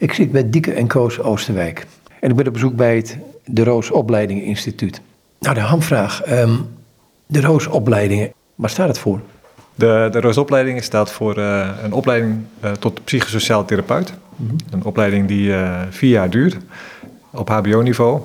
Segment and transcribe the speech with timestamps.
[0.00, 1.86] Ik zit bij Dieke en Koos Oosterwijk.
[2.20, 5.00] En ik ben op bezoek bij het De Roos Opleidingen Instituut.
[5.38, 6.22] Nou, de hamvraag.
[6.22, 6.56] ehm,
[7.26, 9.20] de Roos Opleidingen, waar staat het voor?
[9.74, 14.12] De, de Roosopleiding staat voor eh, een opleiding eh, tot psychosociaal therapeut.
[14.70, 16.56] Een opleiding die eh, vier jaar duurt
[17.30, 18.20] op HBO-niveau.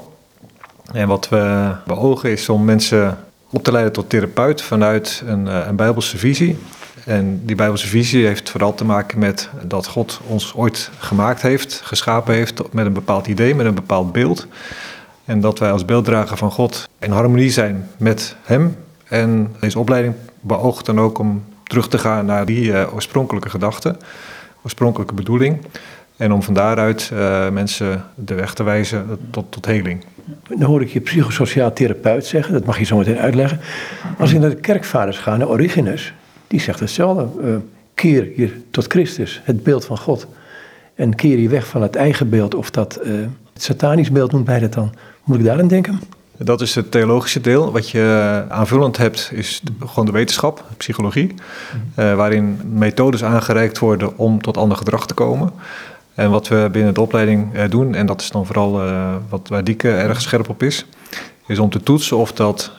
[0.93, 3.17] En wat we beogen is om mensen
[3.49, 6.57] op te leiden tot therapeut vanuit een, een Bijbelse visie.
[7.05, 11.81] En die Bijbelse visie heeft vooral te maken met dat God ons ooit gemaakt heeft,
[11.83, 14.47] geschapen heeft met een bepaald idee, met een bepaald beeld.
[15.25, 18.75] En dat wij als beelddrager van God in harmonie zijn met Hem.
[19.07, 23.95] En deze opleiding beoogt dan ook om terug te gaan naar die eh, oorspronkelijke gedachte,
[24.63, 25.61] oorspronkelijke bedoeling.
[26.17, 30.03] En om van daaruit eh, mensen de weg te wijzen tot, tot heling.
[30.49, 33.59] Dan hoor ik je psychosociaal therapeut zeggen, dat mag je zo meteen uitleggen.
[34.17, 36.13] Als ik naar de kerkvaders ga, naar Origenes,
[36.55, 37.41] die zegt hetzelfde.
[37.41, 37.55] eh,
[37.93, 40.27] keer je tot Christus, het beeld van God.
[40.95, 43.11] En keer je weg van het eigen beeld, of dat eh,
[43.53, 44.93] het satanisch beeld noemt hij dat dan.
[45.23, 45.99] Moet ik daaraan denken?
[46.37, 47.71] Dat is het theologische deel.
[47.71, 51.33] Wat je aanvullend hebt is gewoon de wetenschap, psychologie,
[51.95, 55.51] eh, waarin methodes aangereikt worden om tot ander gedrag te komen.
[56.13, 59.47] En wat we binnen de opleiding eh, doen, en dat is dan vooral eh, wat
[59.47, 60.85] waar Dieke erg scherp op is,
[61.47, 62.71] is om te toetsen of dat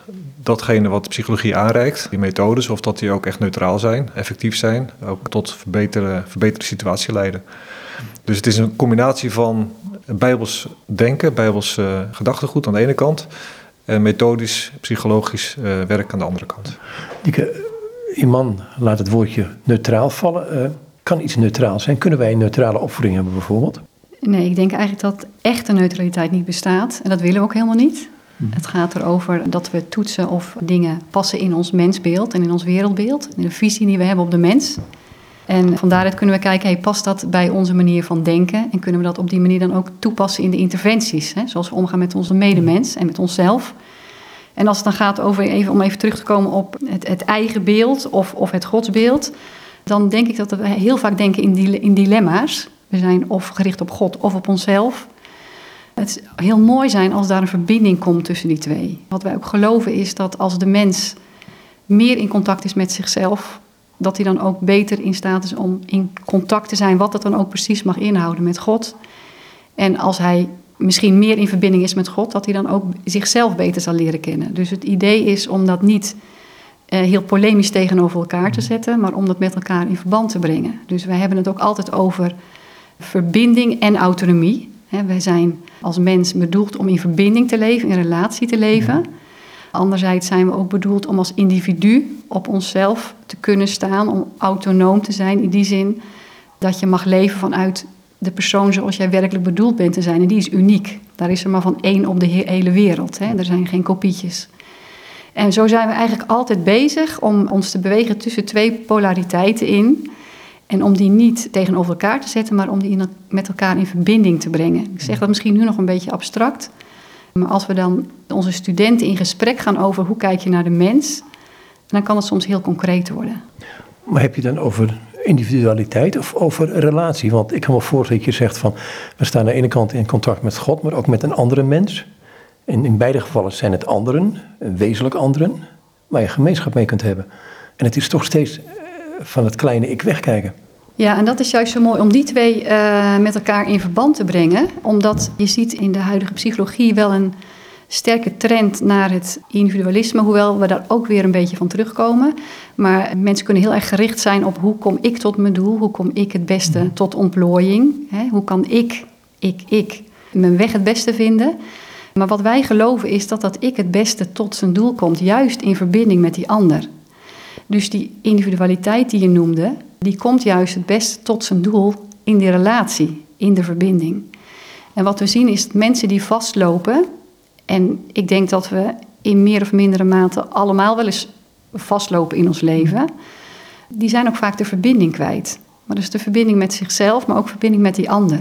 [0.47, 4.57] datgene wat de psychologie aanreikt, die methodes, of dat die ook echt neutraal zijn, effectief
[4.57, 7.43] zijn, ook tot verbeterde, verbeterde situatie leiden.
[8.25, 9.73] Dus het is een combinatie van
[10.05, 13.27] bijbels denken, bijbels eh, gedachtegoed aan de ene kant,
[13.85, 16.79] en methodisch, psychologisch eh, werk aan de andere kant.
[17.23, 17.65] Dieke,
[18.15, 20.65] Iman laat het woordje neutraal vallen.
[20.65, 20.71] Eh,
[21.03, 21.99] kan iets neutraal zijn?
[21.99, 23.81] Kunnen wij een neutrale opvoeding hebben bijvoorbeeld?
[24.21, 27.01] Nee, ik denk eigenlijk dat echte neutraliteit niet bestaat.
[27.03, 28.09] En dat willen we ook helemaal niet.
[28.51, 32.63] Het gaat erover dat we toetsen of dingen passen in ons mensbeeld en in ons
[32.63, 33.29] wereldbeeld.
[33.37, 34.77] In de visie die we hebben op de mens.
[35.47, 38.69] En van daaruit kunnen we kijken, hey, past dat bij onze manier van denken?
[38.73, 41.35] En kunnen we dat op die manier dan ook toepassen in de interventies?
[41.35, 41.47] Hè?
[41.47, 43.75] Zoals we omgaan met onze medemens en met onszelf.
[44.55, 47.25] En als het dan gaat over, even, om even terug te komen op het, het
[47.25, 49.33] eigen beeld of, of het godsbeeld,
[49.83, 52.69] dan denk ik dat we heel vaak denken in, in dilemma's.
[52.89, 55.07] We zijn of gericht op God of op onszelf.
[56.01, 58.99] Het heel mooi zijn als daar een verbinding komt tussen die twee.
[59.09, 61.15] Wat wij ook geloven is dat als de mens
[61.87, 63.61] meer in contact is met zichzelf,
[63.97, 67.23] dat hij dan ook beter in staat is om in contact te zijn, wat dat
[67.23, 68.97] dan ook precies mag inhouden met God.
[69.75, 73.57] En als hij misschien meer in verbinding is met God, dat hij dan ook zichzelf
[73.57, 74.55] beter zal leren kennen.
[74.55, 76.17] Dus het idee is om dat niet
[76.87, 80.39] eh, heel polemisch tegenover elkaar te zetten, maar om dat met elkaar in verband te
[80.39, 80.81] brengen.
[80.87, 82.35] Dus wij hebben het ook altijd over
[82.99, 84.75] verbinding en autonomie.
[85.05, 89.05] Wij zijn als mens bedoeld om in verbinding te leven, in relatie te leven.
[89.71, 95.03] Anderzijds zijn we ook bedoeld om als individu op onszelf te kunnen staan, om autonoom
[95.03, 96.01] te zijn in die zin
[96.59, 97.87] dat je mag leven vanuit
[98.19, 100.21] de persoon zoals jij werkelijk bedoeld bent te zijn.
[100.21, 100.99] En die is uniek.
[101.15, 103.19] Daar is er maar van één op de he- hele wereld.
[103.19, 103.35] Hè.
[103.35, 104.49] Er zijn geen kopietjes.
[105.33, 110.11] En zo zijn we eigenlijk altijd bezig om ons te bewegen tussen twee polariteiten in.
[110.67, 113.87] En om die niet tegenover elkaar te zetten, maar om die in, met elkaar in
[113.87, 114.87] verbinding te brengen.
[114.95, 116.71] Ik zeg dat misschien nu nog een beetje abstract.
[117.33, 120.71] Maar als we dan onze studenten in gesprek gaan over hoe kijk je naar de
[120.71, 121.23] mens,
[121.87, 123.43] dan kan het soms heel concreet worden.
[124.05, 127.31] Maar heb je dan over individualiteit of over relatie?
[127.31, 128.75] Want ik kan me voorstellen dat je zegt van...
[129.17, 131.63] we staan aan de ene kant in contact met God, maar ook met een andere
[131.63, 132.07] mens.
[132.65, 135.65] En in beide gevallen zijn het anderen, wezenlijk anderen...
[136.07, 137.27] waar je gemeenschap mee kunt hebben.
[137.77, 138.61] En het is toch steeds
[139.21, 140.55] van het kleine ik wegkijken.
[140.95, 144.17] Ja, en dat is juist zo mooi om die twee eh, met elkaar in verband
[144.17, 144.69] te brengen.
[144.83, 147.35] Omdat je ziet in de huidige psychologie wel een
[147.89, 150.21] sterke trend naar het individualisme.
[150.21, 152.35] Hoewel we daar ook weer een beetje van terugkomen.
[152.75, 155.79] Maar mensen kunnen heel erg gericht zijn op hoe kom ik tot mijn doel?
[155.79, 158.11] Hoe kom ik het beste tot ontplooiing?
[158.11, 158.29] Hè?
[158.31, 159.05] Hoe kan ik,
[159.39, 160.03] ik, ik,
[160.33, 161.57] mijn weg het beste vinden?
[162.15, 165.19] Maar wat wij geloven is dat dat ik het beste tot zijn doel komt.
[165.19, 166.89] Juist in verbinding met die ander.
[167.67, 171.95] Dus die individualiteit die je noemde, die komt juist het beste tot zijn doel
[172.25, 174.23] in die relatie, in de verbinding.
[174.93, 177.05] En wat we zien is dat mensen die vastlopen,
[177.65, 181.29] en ik denk dat we in meer of mindere mate allemaal wel eens
[181.75, 183.09] vastlopen in ons leven,
[183.89, 185.59] die zijn ook vaak de verbinding kwijt.
[185.85, 188.41] Maar dus de verbinding met zichzelf, maar ook verbinding met die ander.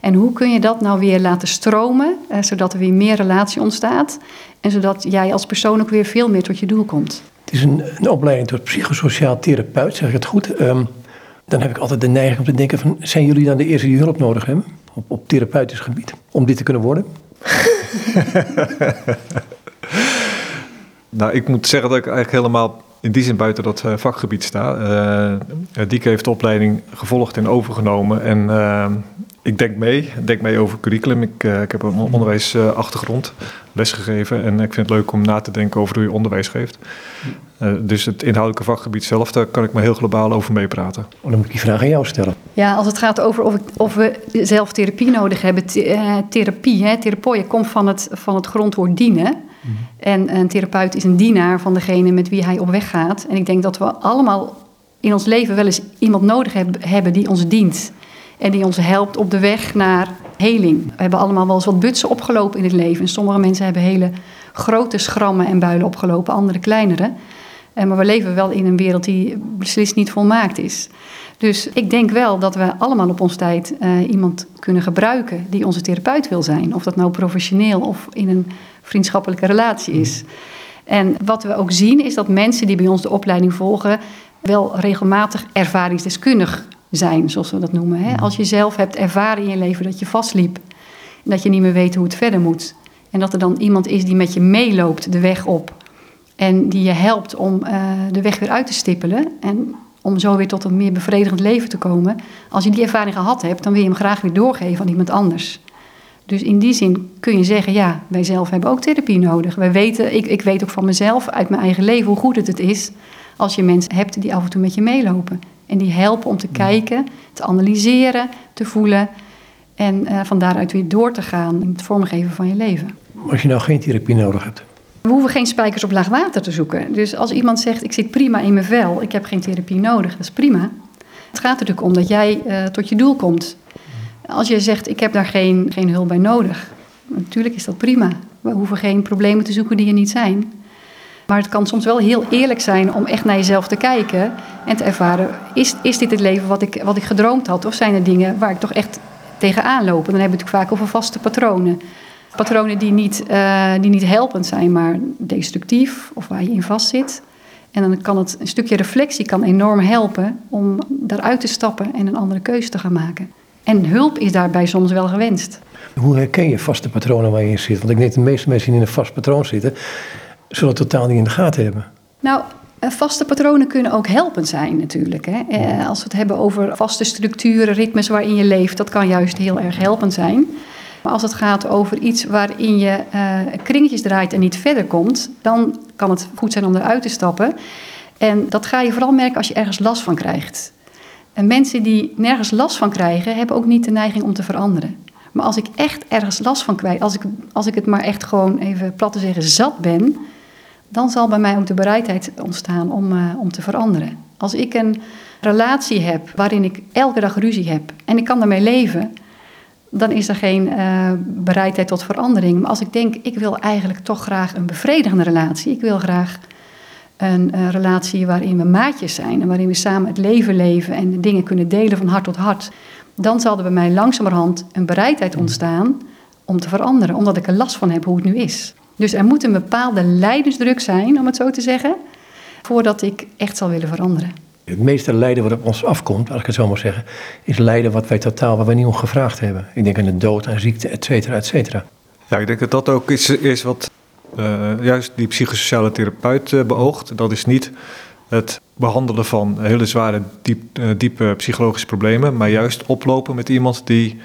[0.00, 3.62] En hoe kun je dat nou weer laten stromen, eh, zodat er weer meer relatie
[3.62, 4.18] ontstaat
[4.60, 7.22] en zodat jij als persoon ook weer veel meer tot je doel komt?
[7.50, 10.54] Het is een, opleiding tot psychosociaal therapeut, zeg ik het goed.
[10.54, 10.84] Ehm,
[11.44, 12.96] dan heb ik altijd de neiging om te denken van...
[13.00, 16.14] zijn jullie dan de eerste die hulp nodig hebben op, op therapeutisch gebied...
[16.30, 17.06] om dit te kunnen worden?
[21.12, 24.42] Nou, ik moet zeggen dat ik eigenlijk helemaal in die zin buiten dat eh, vakgebied
[24.42, 24.74] sta.
[25.74, 28.22] Eh Dieke heeft de opleiding gevolgd en overgenomen.
[28.22, 28.86] En eh,
[29.42, 29.98] ik denk mee.
[29.98, 31.22] Ik denk mee over curriculum.
[31.22, 33.32] Ik, uh, ik heb een onderwijsachtergrond,
[33.72, 34.44] lesgegeven.
[34.44, 36.78] En ik vind het leuk om na te denken over hoe je onderwijs geeft.
[37.62, 41.06] Uh, dus het inhoudelijke vakgebied zelf, daar kan ik me heel globaal over meepraten.
[41.22, 42.34] Dan moet ik die vraag aan jou stellen.
[42.52, 45.64] Ja, als het gaat over of, ik, of we zelf therapie nodig hebben.
[45.74, 49.36] Uh, therapie, hè, therapie komt van het, van het grondwoord dienen.
[49.60, 49.76] Mm.
[49.98, 53.26] En een therapeut is een dienaar van degene met wie hij op weg gaat.
[53.30, 54.56] En ik denk dat we allemaal
[55.00, 57.92] in ons leven wel eens iemand nodig hebben die ons dient.
[58.40, 60.84] En die ons helpt op de weg naar heling.
[60.84, 63.00] We hebben allemaal wel eens wat butsen opgelopen in het leven.
[63.00, 64.10] En sommige mensen hebben hele
[64.52, 67.12] grote schrammen en builen opgelopen, andere kleinere.
[67.72, 70.88] Eh, maar we leven wel in een wereld die beslist niet volmaakt is.
[71.38, 75.66] Dus ik denk wel dat we allemaal op ons tijd uh, iemand kunnen gebruiken die
[75.66, 76.74] onze therapeut wil zijn.
[76.74, 78.46] Of dat nou professioneel of in een
[78.82, 80.24] vriendschappelijke relatie is.
[80.84, 84.00] En wat we ook zien is dat mensen die bij ons de opleiding volgen
[84.40, 87.98] wel regelmatig ervaringsdeskundig zijn, zoals we dat noemen.
[87.98, 88.16] Hè?
[88.16, 90.58] Als je zelf hebt ervaren in je leven dat je vastliep
[91.24, 92.74] en dat je niet meer weet hoe het verder moet.
[93.10, 95.74] En dat er dan iemand is die met je meeloopt de weg op
[96.36, 100.36] en die je helpt om uh, de weg weer uit te stippelen en om zo
[100.36, 102.16] weer tot een meer bevredigend leven te komen.
[102.48, 105.10] Als je die ervaring gehad hebt, dan wil je hem graag weer doorgeven aan iemand
[105.10, 105.60] anders.
[106.26, 109.54] Dus in die zin kun je zeggen, ja, wij zelf hebben ook therapie nodig.
[109.54, 112.46] Wij weten, ik, ik weet ook van mezelf uit mijn eigen leven hoe goed het,
[112.46, 112.90] het is
[113.36, 115.40] als je mensen hebt die af en toe met je meelopen.
[115.70, 119.08] En die helpen om te kijken, te analyseren, te voelen
[119.74, 122.90] en uh, van daaruit weer door te gaan in het vormgeven van je leven.
[123.30, 124.62] Als je nou geen therapie nodig hebt?
[125.00, 126.92] We hoeven geen spijkers op laag water te zoeken.
[126.92, 130.10] Dus als iemand zegt, ik zit prima in mijn vel, ik heb geen therapie nodig,
[130.10, 130.70] dat is prima.
[131.30, 133.56] Het gaat er natuurlijk om dat jij uh, tot je doel komt.
[134.26, 136.72] Als je zegt, ik heb daar geen, geen hulp bij nodig,
[137.06, 138.08] natuurlijk is dat prima.
[138.40, 140.52] We hoeven geen problemen te zoeken die er niet zijn.
[141.30, 144.32] Maar het kan soms wel heel eerlijk zijn om echt naar jezelf te kijken
[144.66, 147.64] en te ervaren: is, is dit het leven wat ik, wat ik gedroomd had?
[147.64, 148.98] Of zijn er dingen waar ik toch echt
[149.38, 150.04] tegenaan loop?
[150.04, 151.80] En dan hebben we het vaak over vaste patronen.
[152.36, 157.22] Patronen die niet, uh, die niet helpend zijn, maar destructief of waar je in vastzit.
[157.70, 162.06] En dan kan het een stukje reflectie kan enorm helpen om daaruit te stappen en
[162.06, 163.30] een andere keuze te gaan maken.
[163.64, 165.58] En hulp is daarbij soms wel gewenst.
[165.94, 167.78] Hoe herken je vaste patronen waar je in zit?
[167.78, 169.74] Want ik denk dat de meeste mensen die in een vast patroon zitten,
[170.50, 171.84] zullen het totaal niet in de gaten hebben.
[172.20, 172.42] Nou,
[172.78, 175.26] eh, vaste patronen kunnen ook helpend zijn natuurlijk.
[175.26, 175.40] Hè.
[175.48, 179.38] Eh, als we het hebben over vaste structuren, ritmes waarin je leeft, dat kan juist
[179.38, 180.46] heel erg helpend zijn.
[181.02, 185.30] Maar als het gaat over iets waarin je uh, kringetjes draait en niet verder komt,
[185.42, 187.56] dan kan het goed zijn om eruit te stappen.
[188.18, 190.72] En dat ga je vooral merken als je ergens last van krijgt.
[191.32, 194.96] En mensen die nergens last van krijgen, hebben ook niet de neiging om te veranderen.
[195.32, 198.24] Maar als ik echt ergens last van krijg, als ik, als ik het maar echt
[198.24, 200.16] gewoon even plat te zeggen zat ben,
[200.92, 204.18] dan zal bij mij ook de bereidheid ontstaan om, uh, om te veranderen.
[204.36, 205.02] Als ik een
[205.40, 209.12] relatie heb waarin ik elke dag ruzie heb en ik kan daarmee leven,
[209.90, 212.60] dan is er geen uh, bereidheid tot verandering.
[212.60, 216.38] Maar als ik denk, ik wil eigenlijk toch graag een bevredigende relatie, ik wil graag
[217.16, 221.10] een uh, relatie waarin we maatjes zijn en waarin we samen het leven leven en
[221.10, 222.70] de dingen kunnen delen van hart tot hart,
[223.14, 226.00] dan zal er bij mij langzamerhand een bereidheid ontstaan
[226.44, 228.74] om te veranderen, omdat ik er last van heb hoe het nu is.
[229.00, 231.96] Dus er moet een bepaalde leidensdruk zijn, om het zo te zeggen,
[232.62, 234.32] voordat ik echt zal willen veranderen.
[234.64, 237.04] Het meeste lijden wat op ons afkomt, als ik het zo mag zeggen,
[237.44, 239.66] is lijden wat wij totaal, waar wij niet om gevraagd hebben.
[239.74, 241.84] Ik denk aan de dood, aan ziekte, et cetera, et cetera.
[242.28, 243.90] Ja, ik denk dat dat ook is, is wat
[244.38, 247.16] uh, juist die psychosociale therapeut uh, beoogt.
[247.16, 247.70] Dat is niet
[248.28, 253.82] het behandelen van hele zware, diep, uh, diepe psychologische problemen, maar juist oplopen met iemand
[253.84, 254.20] die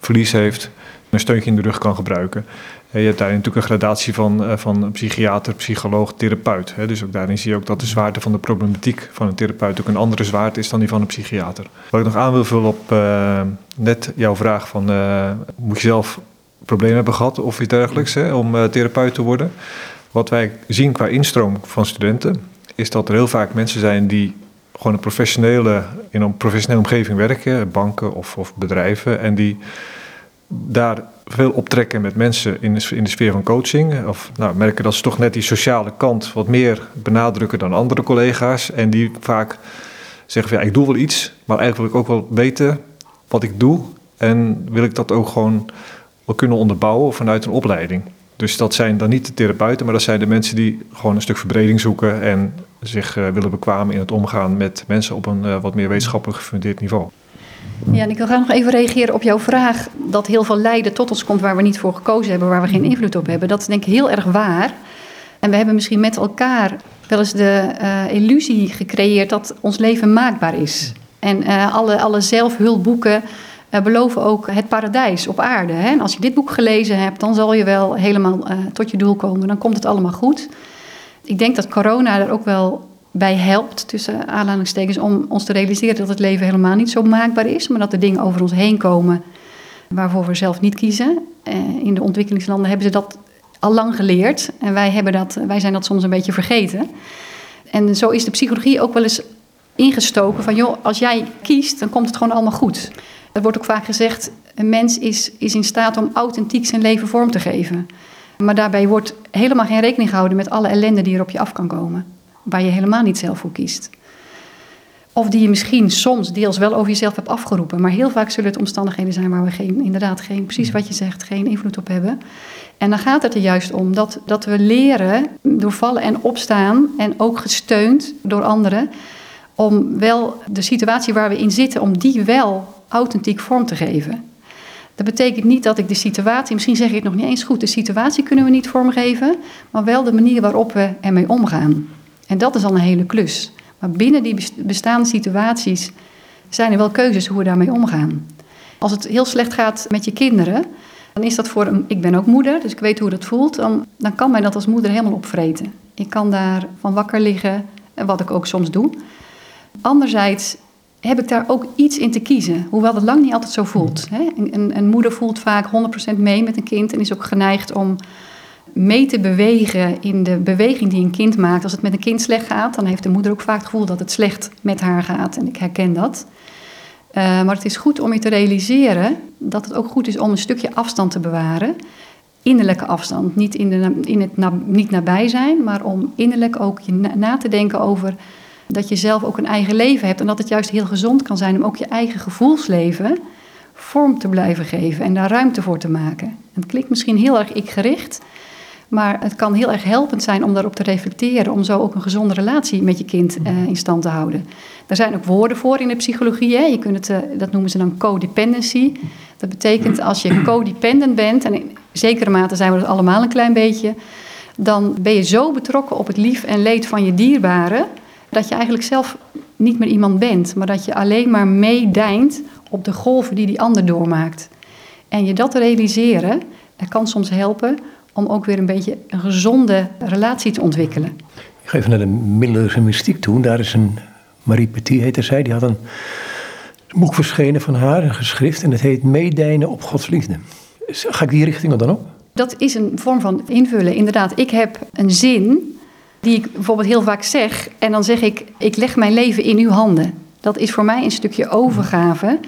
[0.00, 0.70] verlies heeft,
[1.10, 2.44] een steuntje in de rug kan gebruiken.
[2.90, 6.74] Je hebt daarin natuurlijk een gradatie van, uh, van psychiater, psycholoog, therapeut.
[6.86, 9.80] Dus ook daarin zie je ook dat de zwaarte van de problematiek van een therapeut
[9.80, 11.66] ook een andere zwaarte is dan die van een psychiater.
[11.90, 13.40] Wat ik nog aan wil vullen op uh,
[13.76, 16.20] net jouw vraag van uh, moet je zelf
[16.64, 19.52] problemen hebben gehad of iets dergelijks hè, om therapeut te worden.
[20.10, 22.36] Wat wij zien qua instroom van studenten
[22.74, 24.36] is dat er heel vaak mensen zijn die
[24.76, 29.58] gewoon een professionele, in een professionele omgeving werken, banken of, of bedrijven, en die
[30.48, 34.06] daar veel optrekken met mensen in de, in de sfeer van coaching.
[34.06, 38.02] Of nou, merken dat ze toch net die sociale kant wat meer benadrukken dan andere
[38.02, 38.72] collega's.
[38.72, 39.58] En die vaak
[40.26, 42.80] zeggen van ja, ik doe wel iets, maar eigenlijk wil ik ook wel weten
[43.28, 43.80] wat ik doe.
[44.16, 45.70] En wil ik dat ook gewoon
[46.24, 48.02] wel kunnen onderbouwen vanuit een opleiding.
[48.36, 51.22] Dus dat zijn dan niet de therapeuten, maar dat zijn de mensen die gewoon een
[51.22, 55.44] stuk verbreding zoeken en zich uh, willen bekwamen in het omgaan met mensen op een
[55.44, 57.08] uh, wat meer wetenschappelijk gefundeerd niveau.
[57.92, 60.92] Ja, en ik wil graag nog even reageren op jouw vraag dat heel veel lijden
[60.92, 63.48] tot ons komt waar we niet voor gekozen hebben, waar we geen invloed op hebben.
[63.48, 64.72] Dat is denk ik heel erg waar.
[65.38, 66.76] En we hebben misschien met elkaar
[67.08, 70.92] wel eens de uh, illusie gecreëerd dat ons leven maakbaar is.
[71.18, 73.22] En uh, alle, alle zelfhulpboeken
[73.70, 75.72] uh, beloven ook het paradijs op aarde.
[75.72, 75.88] Hè?
[75.88, 78.38] En als je dit boek gelezen hebt, dan zal je wel helemaal
[78.72, 79.48] tot je doel komen.
[79.48, 80.48] Dan komt het allemaal goed.
[81.24, 85.96] Ik denk dat corona er ook wel bij helpt, tussen aanhalingstekens, om ons te realiseren
[85.96, 88.78] dat het leven helemaal niet zo maakbaar is, maar dat er dingen over ons heen
[88.78, 89.22] komen
[89.88, 91.18] waarvoor we zelf niet kiezen.
[91.44, 93.18] Uh, in de ontwikkelingslanden hebben ze dat
[93.58, 96.90] al lang geleerd en wij, hebben dat, wij zijn dat soms een beetje vergeten.
[97.70, 99.20] En zo is de psychologie ook wel eens
[99.74, 102.90] ingestoken van, joh, als jij kiest, dan komt het gewoon allemaal goed.
[103.32, 107.08] Er wordt ook vaak gezegd, een mens is, is in staat om authentiek zijn leven
[107.08, 107.86] vorm te geven.
[108.38, 111.52] Maar daarbij wordt helemaal geen rekening gehouden met alle ellende die er op je af
[111.52, 112.15] kan komen.
[112.46, 113.90] Waar je helemaal niet zelf voor kiest.
[115.12, 117.80] Of die je misschien soms deels wel over jezelf hebt afgeroepen.
[117.80, 120.94] Maar heel vaak zullen het omstandigheden zijn waar we geen, inderdaad geen, precies wat je
[120.94, 122.20] zegt, geen invloed op hebben.
[122.78, 126.88] En dan gaat het er juist om dat, dat we leren door vallen en opstaan
[126.98, 128.90] en ook gesteund door anderen.
[129.54, 134.24] Om wel de situatie waar we in zitten, om die wel authentiek vorm te geven.
[134.94, 137.60] Dat betekent niet dat ik de situatie, misschien zeg ik het nog niet eens goed,
[137.60, 139.36] de situatie kunnen we niet vormgeven,
[139.70, 141.88] maar wel de manier waarop we ermee omgaan.
[142.26, 143.52] En dat is al een hele klus.
[143.78, 145.90] Maar binnen die bestaande situaties
[146.48, 148.26] zijn er wel keuzes hoe we daarmee omgaan.
[148.78, 150.64] Als het heel slecht gaat met je kinderen,
[151.12, 151.84] dan is dat voor een.
[151.88, 153.54] Ik ben ook moeder, dus ik weet hoe dat voelt.
[153.54, 155.72] Dan, dan kan mij dat als moeder helemaal opvreten.
[155.94, 157.64] Ik kan daar van wakker liggen,
[157.94, 158.90] wat ik ook soms doe.
[159.80, 160.56] Anderzijds
[161.00, 162.66] heb ik daar ook iets in te kiezen.
[162.70, 164.06] Hoewel dat lang niet altijd zo voelt.
[164.10, 164.28] Hè?
[164.36, 165.66] Een, een, moeder voelt vaak
[166.14, 167.96] 100% mee met een kind en is ook geneigd om
[168.76, 171.62] mee te bewegen in de beweging die een kind maakt.
[171.62, 173.86] Als het met een kind slecht gaat, dan heeft de moeder ook vaak het gevoel
[173.86, 175.36] dat het slecht met haar gaat.
[175.36, 176.26] En ik herken dat.
[177.12, 180.30] Uh, maar het is goed om je te realiseren dat het ook goed is om
[180.30, 181.76] een stukje afstand te bewaren.
[182.42, 183.36] Innerlijke afstand.
[183.36, 187.36] Niet, in, de, in het niet nabij zijn, maar om innerlijk ook je na, na
[187.36, 188.14] te denken over
[188.66, 190.20] dat je zelf ook een eigen leven hebt.
[190.20, 193.18] En dat het juist heel gezond kan zijn om ook je eigen gevoelsleven
[193.76, 196.36] vorm te blijven geven en daar ruimte voor te maken.
[196.54, 198.20] Het klinkt misschien heel erg ik-gericht,
[198.88, 202.02] maar het kan heel erg helpend zijn om daarop te reflecteren, om zo ook een
[202.02, 204.46] gezonde relatie met je kind uh, in stand te houden.
[204.86, 206.56] Daar zijn ook woorden voor in de psychologie.
[206.56, 206.64] Hè.
[206.64, 208.92] Je kunt het, uh, dat noemen ze dan codependency.
[209.36, 213.28] Dat betekent als je codependent bent, en in zekere mate zijn we dat allemaal een
[213.28, 213.94] klein beetje,
[214.56, 217.86] dan ben je zo betrokken op het lief en leed van je dierbaren
[218.28, 219.16] dat je eigenlijk zelf
[219.56, 223.60] niet meer iemand bent, maar dat je alleen maar meedijnt op de golven die die
[223.60, 224.48] ander doormaakt.
[225.08, 226.42] En je dat realiseren,
[226.76, 227.78] dat kan soms helpen
[228.16, 231.18] om ook weer een beetje een gezonde relatie te ontwikkelen.
[231.62, 233.40] Ik ga even naar de middeleeuwse mystiek toe.
[233.40, 233.98] Daar is een
[234.42, 235.76] Marie Petit, heette zij, die had een
[236.90, 240.38] boek verschenen van haar, een geschrift, en het heet Meedijnen op Gods liefde.
[240.88, 242.06] Ga ik die richting dan op?
[242.32, 243.94] Dat is een vorm van invullen.
[243.94, 245.78] Inderdaad, ik heb een zin
[246.20, 247.68] die ik bijvoorbeeld heel vaak zeg.
[247.78, 250.14] En dan zeg ik, ik leg mijn leven in uw handen.
[250.40, 252.38] Dat is voor mij een stukje overgave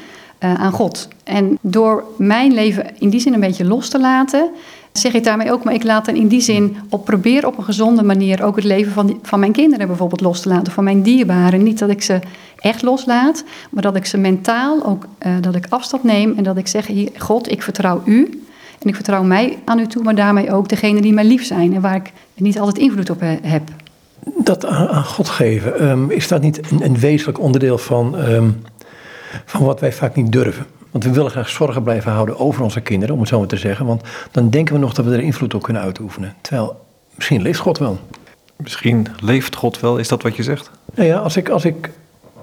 [0.45, 1.09] uh, aan God.
[1.25, 4.51] En door mijn leven in die zin een beetje los te laten,
[4.93, 7.65] zeg ik daarmee ook, maar ik laat dan in die zin op probeer op een
[7.65, 11.03] gezonde manier ook het leven van, van mijn kinderen bijvoorbeeld los te laten, van mijn
[11.03, 11.63] dierbaren.
[11.63, 12.21] Niet dat ik ze
[12.57, 16.57] echt loslaat, maar dat ik ze mentaal ook, uh, dat ik afstand neem en dat
[16.57, 18.43] ik zeg, hier, God, ik vertrouw u.
[18.79, 21.75] En ik vertrouw mij aan u toe, maar daarmee ook degene die mij lief zijn
[21.75, 23.63] en waar ik niet altijd invloed op heb.
[24.37, 28.63] Dat aan God geven, um, is dat niet een, een wezenlijk onderdeel van, um,
[29.45, 30.67] van wat wij vaak niet durven?
[30.91, 33.57] Want we willen graag zorgen blijven houden over onze kinderen, om het zo maar te
[33.57, 33.87] zeggen.
[33.87, 36.35] Want dan denken we nog dat we er invloed op kunnen uitoefenen.
[36.41, 37.99] Terwijl, misschien leeft God wel.
[38.57, 40.71] Misschien leeft God wel, is dat wat je zegt?
[40.95, 41.91] Nou ja, als ik, als ik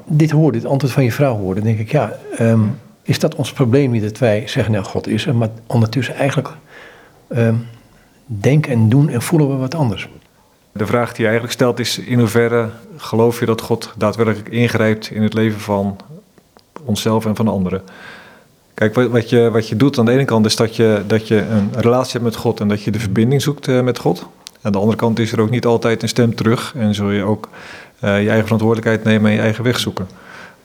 [0.06, 3.36] dit hoor, dit antwoord van je vrouw hoor, dan denk ik, ja, um, is dat
[3.36, 6.50] ons probleem niet dat wij zeggen, nou God is er, maar ondertussen eigenlijk
[7.30, 7.68] um,
[8.26, 10.10] denken en doen en voelen we wat anders.
[10.72, 15.10] De vraag die je eigenlijk stelt is, in hoeverre geloof je dat God daadwerkelijk ingrijpt
[15.10, 15.98] in het leven van
[16.84, 17.82] onszelf en van anderen?
[18.76, 21.42] Kijk, wat je, wat je doet aan de ene kant is dat je, dat je
[21.42, 24.28] een relatie hebt met God en dat je de verbinding zoekt uh, met God.
[24.62, 27.24] Aan de andere kant is er ook niet altijd een stem terug en zul je
[27.24, 27.50] ook
[28.04, 30.08] uh, je eigen verantwoordelijkheid nemen en je eigen weg zoeken.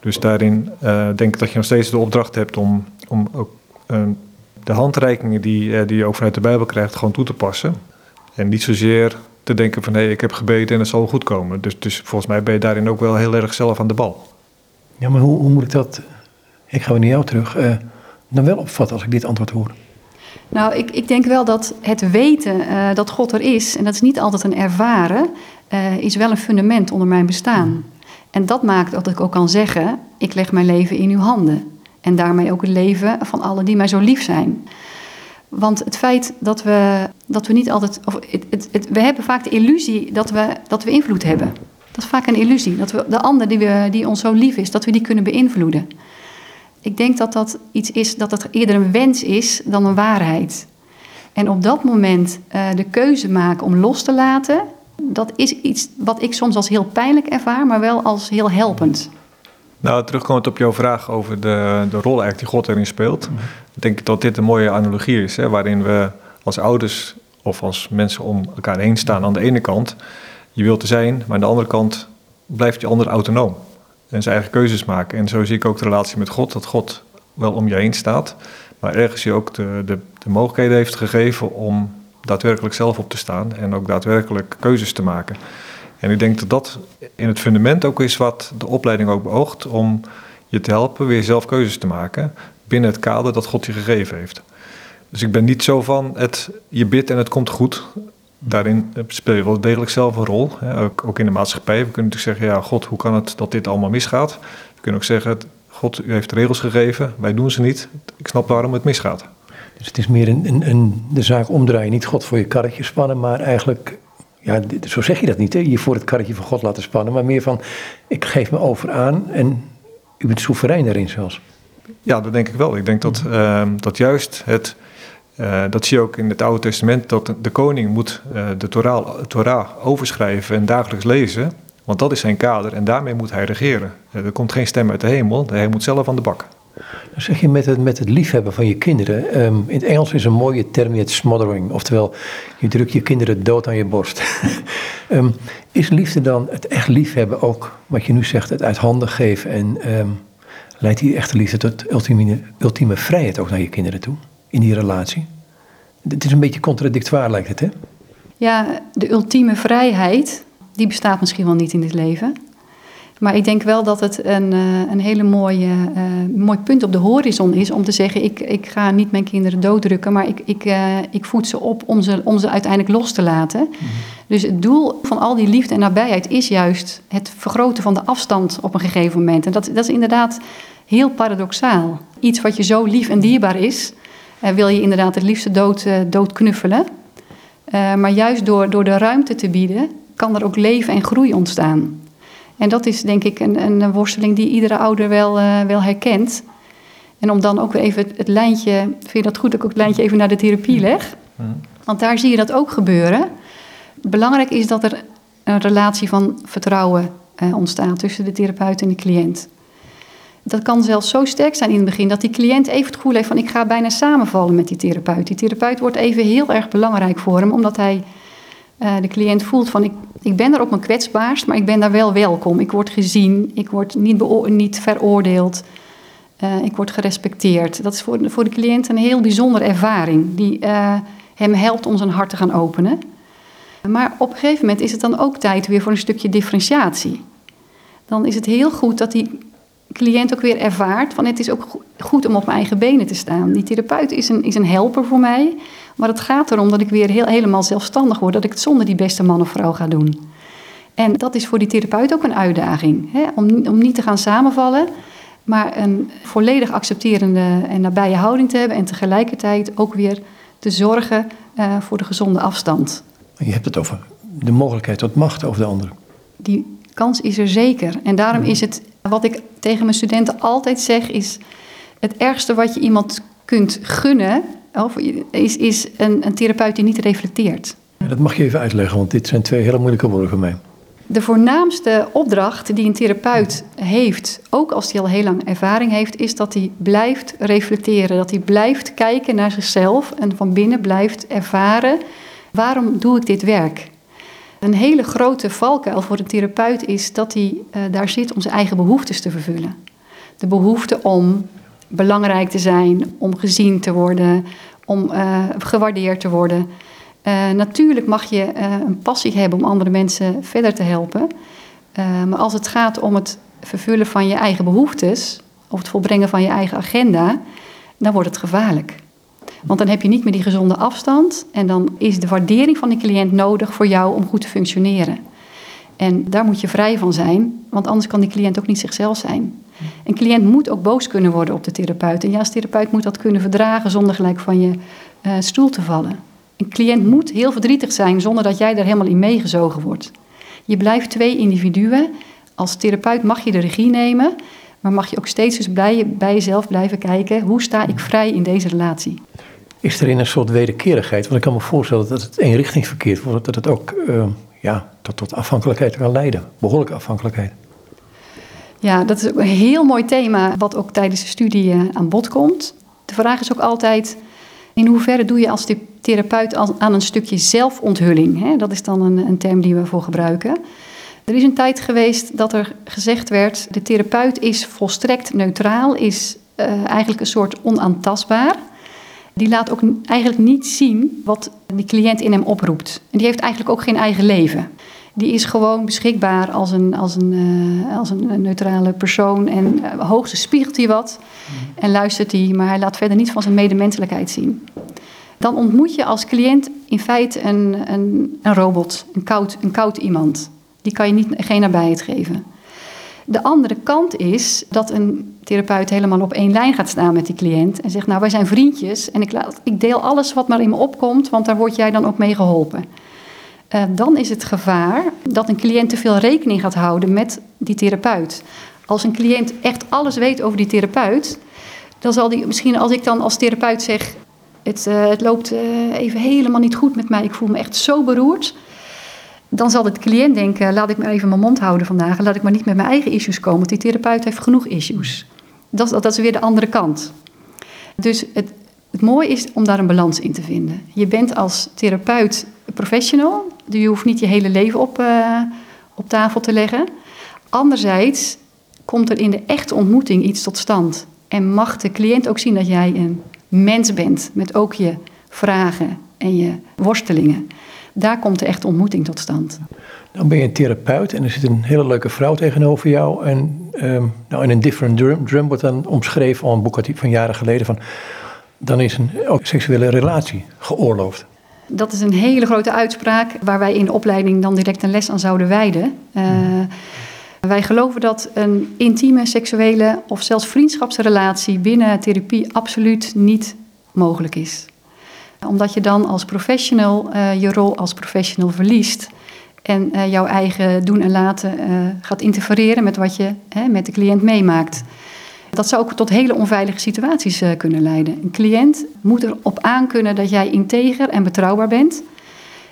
[0.01, 3.51] Dus daarin uh, denk ik dat je nog steeds de opdracht hebt om, om ook
[4.65, 7.75] de handreikingen die, die je ook vanuit de Bijbel krijgt gewoon toe te passen.
[8.35, 11.25] En niet zozeer te denken van hé, hey, ik heb gebeden en het zal goed
[11.25, 11.61] komen.
[11.61, 14.29] Dus, dus volgens mij ben je daarin ook wel heel erg zelf aan de bal.
[14.99, 16.01] Ja, maar hoe, hoe moet ik dat,
[16.67, 17.57] ik ga weer naar jou terug,
[18.31, 19.71] dan wel opvatten als ik dit antwoord hoor?
[20.49, 23.95] Nou, ik, ik denk wel dat het weten uh, dat God er is, en dat
[23.95, 25.31] is niet altijd een ervaren,
[25.73, 27.85] uh, is wel een fundament onder mijn bestaan.
[28.31, 31.71] En dat maakt dat ik ook kan zeggen, ik leg mijn leven in uw handen.
[32.01, 34.69] En daarmee ook het leven van allen die mij zo lief zijn.
[35.49, 38.01] Want het feit dat we, dat we niet altijd.
[38.05, 41.53] Of het, het, we hebben vaak de illusie dat we, dat we invloed hebben.
[41.91, 42.77] Dat is vaak een illusie.
[42.77, 45.25] Dat we de ander die, we, die ons zo lief is, dat we die kunnen
[45.25, 45.89] beïnvloeden.
[46.81, 50.67] Ik denk dat dat iets is, dat het eerder een wens is dan een waarheid.
[51.33, 54.63] En op dat moment uh, de keuze maken om los te laten,
[55.03, 59.11] dat is iets wat ik soms als heel pijnlijk ervaar, maar wel als heel helpend.
[59.81, 63.31] Nou, terugkomend op jouw vraag over de, de rol eigenlijk die God erin speelt.
[63.31, 63.37] Mm
[63.75, 66.11] Ik denk dat dit een mooie analogie is, hè, waarin we
[66.43, 69.97] als ouders of als mensen om elkaar heen staan aan de ene kant.
[70.53, 72.09] Je wilt er zijn, maar aan de andere kant
[72.47, 73.57] blijft je ander autonoom.
[74.11, 75.19] En zijn eigen keuzes maken.
[75.19, 77.03] En zo zie ik ook de relatie met God, dat God
[77.35, 78.37] wel om je heen staat.
[78.79, 83.17] Maar ergens je ook de, de, de mogelijkheden heeft gegeven om daadwerkelijk zelf op te
[83.17, 83.57] staan.
[83.57, 85.37] En ook daadwerkelijk keuzes te maken.
[85.99, 86.79] En ik denk dat dat
[87.15, 89.67] in het fundament ook is wat de opleiding ook beoogt.
[89.67, 90.01] Om
[90.47, 94.19] je te helpen weer zelf keuzes te maken binnen het kader dat God je gegeven
[94.19, 94.43] heeft.
[95.09, 97.83] Dus ik ben niet zo van het, je bidt en het komt goed.
[98.43, 100.51] Daarin speel je wel degelijk zelf een rol.
[100.59, 100.81] Hè?
[100.81, 101.79] Ook, ook, in de maatschappij.
[101.79, 104.39] We kunnen natuurlijk zeggen, ja, God, hoe kan het dat dit allemaal misgaat?
[104.75, 107.89] We kunnen ook zeggen, God, u heeft regels gegeven, wij doen ze niet.
[108.17, 109.25] Ik snap waarom het misgaat.
[109.77, 111.91] Dus het is meer een, een, een de zaak omdraaien.
[111.91, 113.99] Niet God voor je karretje spannen, maar eigenlijk
[114.41, 115.59] ja, zo zeg je dat niet, hè?
[115.59, 117.61] je voor het karretje van God laten spannen, maar meer van,
[118.09, 119.65] ik geef me over aan en
[120.19, 121.41] u bent soeverein daarin zelfs.
[122.03, 122.77] Ja, dat denk ik wel.
[122.77, 124.77] Ik denk dat, uh, dat juist het,
[125.37, 128.69] uh, dat zie je ook in het Oude Testament, dat de koning moet uh, de
[128.69, 131.53] Torah, Torah overschrijven en dagelijks lezen,
[131.85, 133.93] want dat is zijn kader en daarmee moet hij regeren.
[134.13, 136.47] er komt geen stem uit de hemel, hij moet zelf aan de bak.
[137.11, 139.41] Dan zeg je met het, met het liefhebben van je kinderen.
[139.41, 141.71] Um, in het Engels is een mooie term, het smothering.
[141.71, 142.15] Oftewel,
[142.59, 144.23] je drukt je kinderen dood aan je borst.
[145.13, 145.35] um,
[145.73, 149.51] is liefde dan het echt liefhebben ook, wat je nu zegt, het uit handen geven?
[149.51, 150.21] En um,
[150.79, 154.15] leidt die echte liefde tot ultieme, ultieme vrijheid ook naar je kinderen toe?
[154.51, 155.27] In die relatie?
[156.09, 157.69] Het is een beetje contradictoir, lijkt het, hè?
[158.37, 162.35] Ja, de ultieme vrijheid, die bestaat misschien wel niet in dit leven.
[163.19, 166.93] Maar ik denk wel dat het een, uh, een hele mooie, uh, mooi punt op
[166.93, 170.43] de horizon is om te zeggen: ik, ik ga niet mijn kinderen dooddrukken, maar ik,
[170.45, 173.61] ik, uh, ik voed ze op om ze, om ze uiteindelijk los te laten.
[173.61, 173.89] Mm -hmm.
[174.27, 178.05] Dus het doel van al die liefde en nabijheid is juist het vergroten van de
[178.05, 179.47] afstand op een gegeven moment.
[179.47, 180.41] En dat, dat is inderdaad
[180.87, 182.01] heel paradoxaal.
[182.21, 183.93] Iets wat je zo lief en dierbaar is,
[184.41, 186.87] wil je inderdaad het liefste dood, dood knuffelen.
[187.73, 192.01] maar juist door, door de ruimte te bieden, kan er ook leven en groei ontstaan.
[192.57, 195.35] En dat is denk ik een, een worsteling die iedere ouder wel,
[195.67, 196.43] wel herkent.
[197.19, 199.71] En om dan ook weer even het, lijntje, vind je dat goed dat ik ook
[199.71, 201.17] het lijntje even naar de therapie leg?
[201.85, 203.29] Want daar zie je dat ook gebeuren.
[203.95, 205.05] Belangrijk is dat er
[205.45, 207.13] een relatie van vertrouwen
[207.55, 209.49] ontstaat tussen de therapeut en de cliënt.
[210.43, 213.13] Dat kan zelfs zo sterk zijn in het begin dat die cliënt even het gevoel
[213.13, 215.27] heeft van ik ga bijna samenvallen met die therapeut.
[215.27, 218.05] Die therapeut wordt even heel erg belangrijk voor hem, omdat hij
[218.79, 221.81] uh, de cliënt voelt van ik, ik ben er op mijn kwetsbaarst, maar ik ben
[221.81, 222.61] daar wel welkom.
[222.61, 225.63] Ik word gezien, ik word niet, niet veroordeeld,
[226.45, 227.83] uh, ik word gerespecteerd.
[227.83, 230.95] Dat is voor voor de cliënt een heel bijzondere ervaring die uh,
[231.35, 232.99] hem helpt om zijn hart te gaan openen.
[233.89, 237.21] Maar op een gegeven moment is het dan ook tijd weer voor een stukje differentiatie.
[238.07, 239.39] Dan is het heel goed dat die
[239.93, 241.67] cliënt ook weer ervaart van het is ook
[241.99, 243.53] goed om op mijn eigen benen te staan.
[243.53, 245.57] Die therapeut is een, is een helper voor mij.
[245.97, 248.87] Maar het gaat erom dat ik weer heel, helemaal zelfstandig word, dat ik het zonder
[248.87, 250.29] die beste man of vrouw ga doen.
[250.95, 253.13] En dat is voor die therapeut ook een uitdaging.
[253.13, 253.25] Hè?
[253.35, 254.89] Om, om niet te gaan samenvallen,
[255.45, 258.77] maar een volledig accepterende en nabije houding te hebben.
[258.77, 260.23] En tegelijkertijd ook weer
[260.59, 263.03] te zorgen uh, voor de gezonde afstand.
[263.39, 263.99] Je hebt het over
[264.39, 265.93] de mogelijkheid tot macht over de ander.
[266.37, 267.95] Die kans is er zeker.
[268.03, 271.39] En daarom is het, wat ik tegen mijn studenten altijd zeg, is
[272.01, 274.43] het ergste wat je iemand kunt gunnen,
[274.75, 274.97] of
[275.31, 277.77] is, is een, een therapeut die niet reflecteert.
[278.09, 280.57] Dat mag je even uitleggen, want dit zijn twee hele moeilijke woorden voor mij.
[281.07, 286.17] De voornaamste opdracht die een therapeut heeft, ook als hij al heel lang ervaring heeft,
[286.17, 288.17] is dat hij blijft reflecteren.
[288.17, 291.99] Dat hij blijft kijken naar zichzelf en van binnen blijft ervaren:
[292.53, 293.91] waarom doe ik dit werk?
[294.61, 298.55] Een hele grote valkuil voor een therapeut is dat hij uh, daar zit om zijn
[298.55, 299.77] eigen behoeftes te vervullen.
[300.37, 301.47] De behoefte om
[301.89, 304.47] belangrijk te zijn, om gezien te worden,
[304.85, 306.67] om uh, gewaardeerd te worden.
[307.23, 308.53] Uh, natuurlijk mag je
[308.87, 311.29] een passie hebben om andere mensen verder te helpen.
[312.29, 316.43] maar als het gaat om het vervullen van je eigen behoeftes of het volbrengen van
[316.43, 317.41] je eigen agenda,
[317.99, 318.95] dan wordt het gevaarlijk.
[319.63, 322.89] Want dan heb je niet meer die gezonde afstand en dan is de waardering van
[322.89, 325.19] de cliënt nodig voor jou om goed te functioneren.
[325.97, 329.17] En daar moet je vrij van zijn, want anders kan die cliënt ook niet zichzelf
[329.17, 329.63] zijn.
[330.05, 332.25] Een cliënt moet ook boos kunnen worden op de therapeut.
[332.25, 334.73] En ja, als therapeut moet dat kunnen verdragen zonder gelijk van je
[335.27, 336.19] uh, stoel te vallen.
[336.57, 340.11] Een cliënt moet heel verdrietig zijn zonder dat jij daar helemaal in meegezogen wordt.
[340.65, 342.11] Je blijft twee individuen.
[342.55, 344.35] Als therapeut mag je de regie nemen,
[344.81, 348.43] Maar mag je ook steeds dus bij jezelf blijven kijken, hoe sta ik vrij in
[348.43, 349.15] deze relatie?
[349.81, 351.25] Is er in een soort wederkerigheid?
[351.25, 354.25] Want ik kan me voorstellen dat het eenrichtingsverkeer wordt, dat het ook uh,
[354.61, 356.45] ja, tot, tot afhankelijkheid kan leiden.
[356.59, 357.53] Behoorlijke afhankelijkheid.
[358.79, 362.09] Ja, dat is ook een heel mooi thema, wat ook tijdens de studie uh, aan
[362.09, 362.75] bod komt.
[363.05, 364.17] De vraag is ook altijd:
[364.75, 365.67] in hoeverre doe je als
[366.01, 368.59] therapeut aan een stukje zelfonthulling?
[368.59, 370.59] Dat is dan een, een term die we voor gebruiken.
[371.25, 376.37] Er is een tijd geweest dat er gezegd werd: de therapeut is volstrekt neutraal, is
[376.57, 378.57] uh, eigenlijk een soort onaantastbaar.
[379.41, 383.01] Die laat ook eigenlijk niet zien wat die cliënt in hem oproept.
[383.11, 384.71] En die heeft eigenlijk ook geen eigen leven.
[385.15, 389.49] Die is gewoon beschikbaar als een, als een, uh, als een neutrale persoon.
[389.49, 391.19] En uh, hoogstens spiegelt hij wat
[391.75, 394.67] en luistert hij, maar hij laat verder niet van zijn medemenselijkheid zien.
[395.39, 399.97] Dan ontmoet je als cliënt in feite een, een, een robot, een koud, een koud
[399.97, 400.51] iemand.
[400.83, 402.45] Die kan je niet, geen nabijheid geven.
[403.31, 407.35] De andere kant is dat een therapeut helemaal op één lijn gaat staan met die
[407.35, 410.69] cliënt en zegt: Nou, wij zijn vriendjes en ik, ik deel alles wat maar in
[410.69, 412.85] me opkomt, want daar word jij dan ook mee geholpen.
[413.75, 417.75] Uh, dan is het gevaar dat een cliënt te veel rekening gaat houden met die
[417.75, 418.43] therapeut.
[418.87, 421.39] Als een cliënt echt alles weet over die therapeut,
[421.99, 424.15] dan zal die misschien, als ik dan als therapeut zeg:
[424.63, 425.59] Het, uh, het loopt uh,
[425.93, 428.55] even helemaal niet goed met mij, ik voel me echt zo beroerd
[429.51, 432.19] dan zal de cliënt denken: laat ik me even mijn mond houden vandaag.
[432.21, 435.27] Laat ik maar niet met mijn eigen issues komen, want die therapeut heeft genoeg issues.
[435.71, 437.13] Dat, dat, is weer de andere kant.
[437.97, 438.53] Dus het,
[438.91, 440.83] het mooie is om daar een balans in te vinden.
[440.95, 445.41] Je bent als therapeut professional, dus je hoeft niet je hele leven op, uh,
[445.95, 446.87] op tafel te leggen.
[447.49, 448.37] Anderzijds
[448.85, 451.07] komt er in de echte ontmoeting iets tot stand.
[451.29, 454.95] En mag de cliënt ook zien dat jij een mens bent met ook je
[455.29, 457.49] vragen en je worstelingen.
[458.01, 459.61] Daar komt de echte ontmoeting tot stand.
[460.13, 463.25] Dan ben je een therapeut en er zit een hele leuke vrouw tegenover jou.
[463.25, 467.11] En um, nou, in een different drum, drum wordt dan omschreven, al een boek van
[467.11, 467.79] jaren geleden, van
[468.59, 471.27] dan is een ook seksuele relatie geoorloofd.
[471.67, 475.11] Dat is een hele grote uitspraak waar wij in de opleiding dan direct een les
[475.11, 475.99] aan zouden wijden.
[476.13, 476.25] Uh,
[477.41, 483.55] wij geloven dat een intieme seksuele of zelfs vriendschapsrelatie binnen therapie absoluut niet
[483.93, 484.67] mogelijk is
[485.47, 489.09] omdat je dan als professional uh, je rol als professional verliest.
[489.63, 493.33] En uh, jouw eigen doen en laten uh, gaat interfereren met wat je
[493.71, 494.83] met de cliënt meemaakt.
[495.51, 498.19] Dat zou ook tot hele onveilige situaties kunnen leiden.
[498.23, 502.03] Een cliënt moet erop aankunnen dat jij integer en betrouwbaar bent.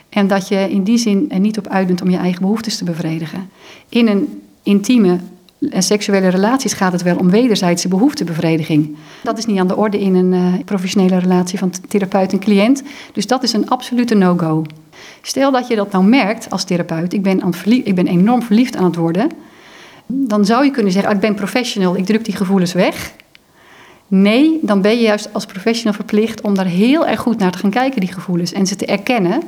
[0.09, 2.77] En dat je in die zin er niet op uit bent om je eigen behoeftes
[2.77, 3.51] te bevredigen.
[3.89, 5.19] In een intieme
[5.71, 8.97] en seksuele relaties gaat het wel om wederzijdse behoeftebevrediging.
[9.23, 12.83] Dat is niet aan de orde in een uh, professionele relatie van therapeut en cliënt.
[13.13, 14.65] Dus dat is een absolute no-go.
[15.23, 18.77] Stel dat je dat nou merkt als therapeut, ik ben, aan ik ben enorm verliefd
[18.77, 19.31] aan het worden.
[20.07, 23.13] Dan zou je kunnen zeggen, ah, ik ben professional, ik druk die gevoelens weg.
[24.09, 27.59] Nee, dan ben je juist als professional verplicht om daar heel erg goed naar te
[27.59, 28.53] gaan kijken, die gevoelens.
[28.53, 29.43] En ze te erkennen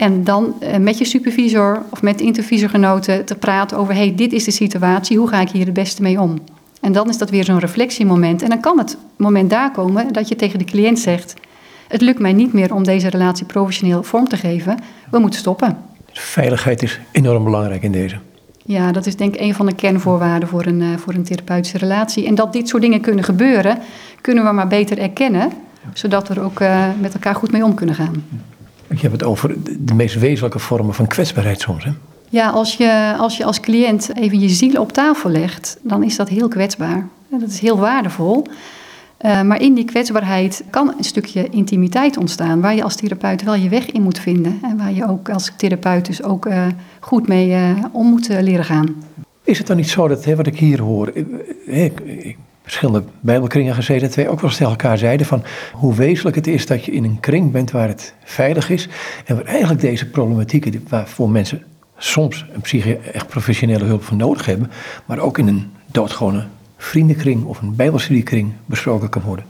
[0.00, 4.44] en dan uh, met je supervisor of met intervisorgenoten te praten over: hey, dit is
[4.44, 6.38] de situatie, hoe ga ik hier het beste mee om?
[6.80, 8.42] En dan is dat weer zo'n reflectiemoment.
[8.42, 11.34] En dan kan het moment daar komen dat je tegen de cliënt zegt:
[11.88, 14.78] Het lukt mij niet meer om deze relatie professioneel vorm te geven,
[15.10, 15.76] we moeten stoppen.
[16.12, 18.18] Veiligheid is enorm belangrijk in deze.
[18.64, 21.78] Ja, dat is denk ik een van de kernvoorwaarden voor een, uh, voor een therapeutische
[21.78, 22.26] relatie.
[22.26, 23.78] En dat dit soort dingen kunnen gebeuren,
[24.20, 25.52] kunnen we maar beter erkennen,
[25.92, 28.24] zodat we er ook uh, met elkaar goed mee om kunnen gaan.
[28.90, 31.84] Je hebt het over de meest wezenlijke vormen van kwetsbaarheid soms.
[31.84, 31.90] Hè?
[32.28, 36.16] Ja, als je, als je als cliënt even je ziel op tafel legt, dan is
[36.16, 37.08] dat heel kwetsbaar.
[37.28, 38.46] Dat is heel waardevol.
[39.24, 43.54] Uh, maar in die kwetsbaarheid kan een stukje intimiteit ontstaan, waar je als therapeut wel
[43.54, 44.58] je weg in moet vinden.
[44.62, 46.66] En waar je ook als therapeut dus ook uh,
[47.00, 49.02] goed mee uh, om moet leren gaan.
[49.44, 51.10] Is het dan niet zo dat, hè, wat ik hier hoor,
[51.64, 52.36] ik, ik
[52.70, 56.66] verschillende bijbelkringen gezeten, twee ook wel eens tegen elkaar zeiden van hoe wezenlijk het is
[56.66, 58.88] dat je in een kring bent waar het veilig is
[59.24, 61.62] en waar eigenlijk deze problematieken waarvoor mensen
[61.96, 64.70] soms een psyche echt professionele hulp voor nodig hebben,
[65.06, 69.44] maar ook in een doodgewone vriendenkring of een bijbelstudiekring besproken kan worden.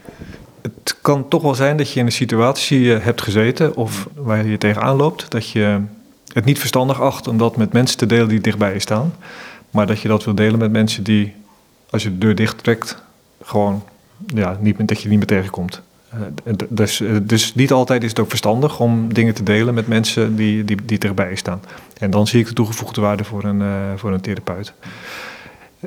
[0.63, 4.47] Het kan toch wel zijn dat je in een situatie eh, hebt gezeten of waar
[4.47, 5.81] je tegenaan loopt, dat je
[6.33, 9.15] het niet verstandig acht om dat met mensen te delen die dichtbij je staan,
[9.71, 11.35] maar dat je dat wil delen met mensen die,
[11.91, 13.03] als je de deur dicht trekt,
[13.51, 13.83] gewoon
[14.27, 15.83] ja, niet, dat je niet meer tegenkomt.
[16.15, 19.89] Uh, dus, uh, dus niet altijd is het ook verstandig om dingen te delen met
[19.89, 21.61] mensen die, die, die erbij staan.
[21.99, 24.73] En dan zie ik de toegevoegde waarde voor een, uh, voor een therapeut.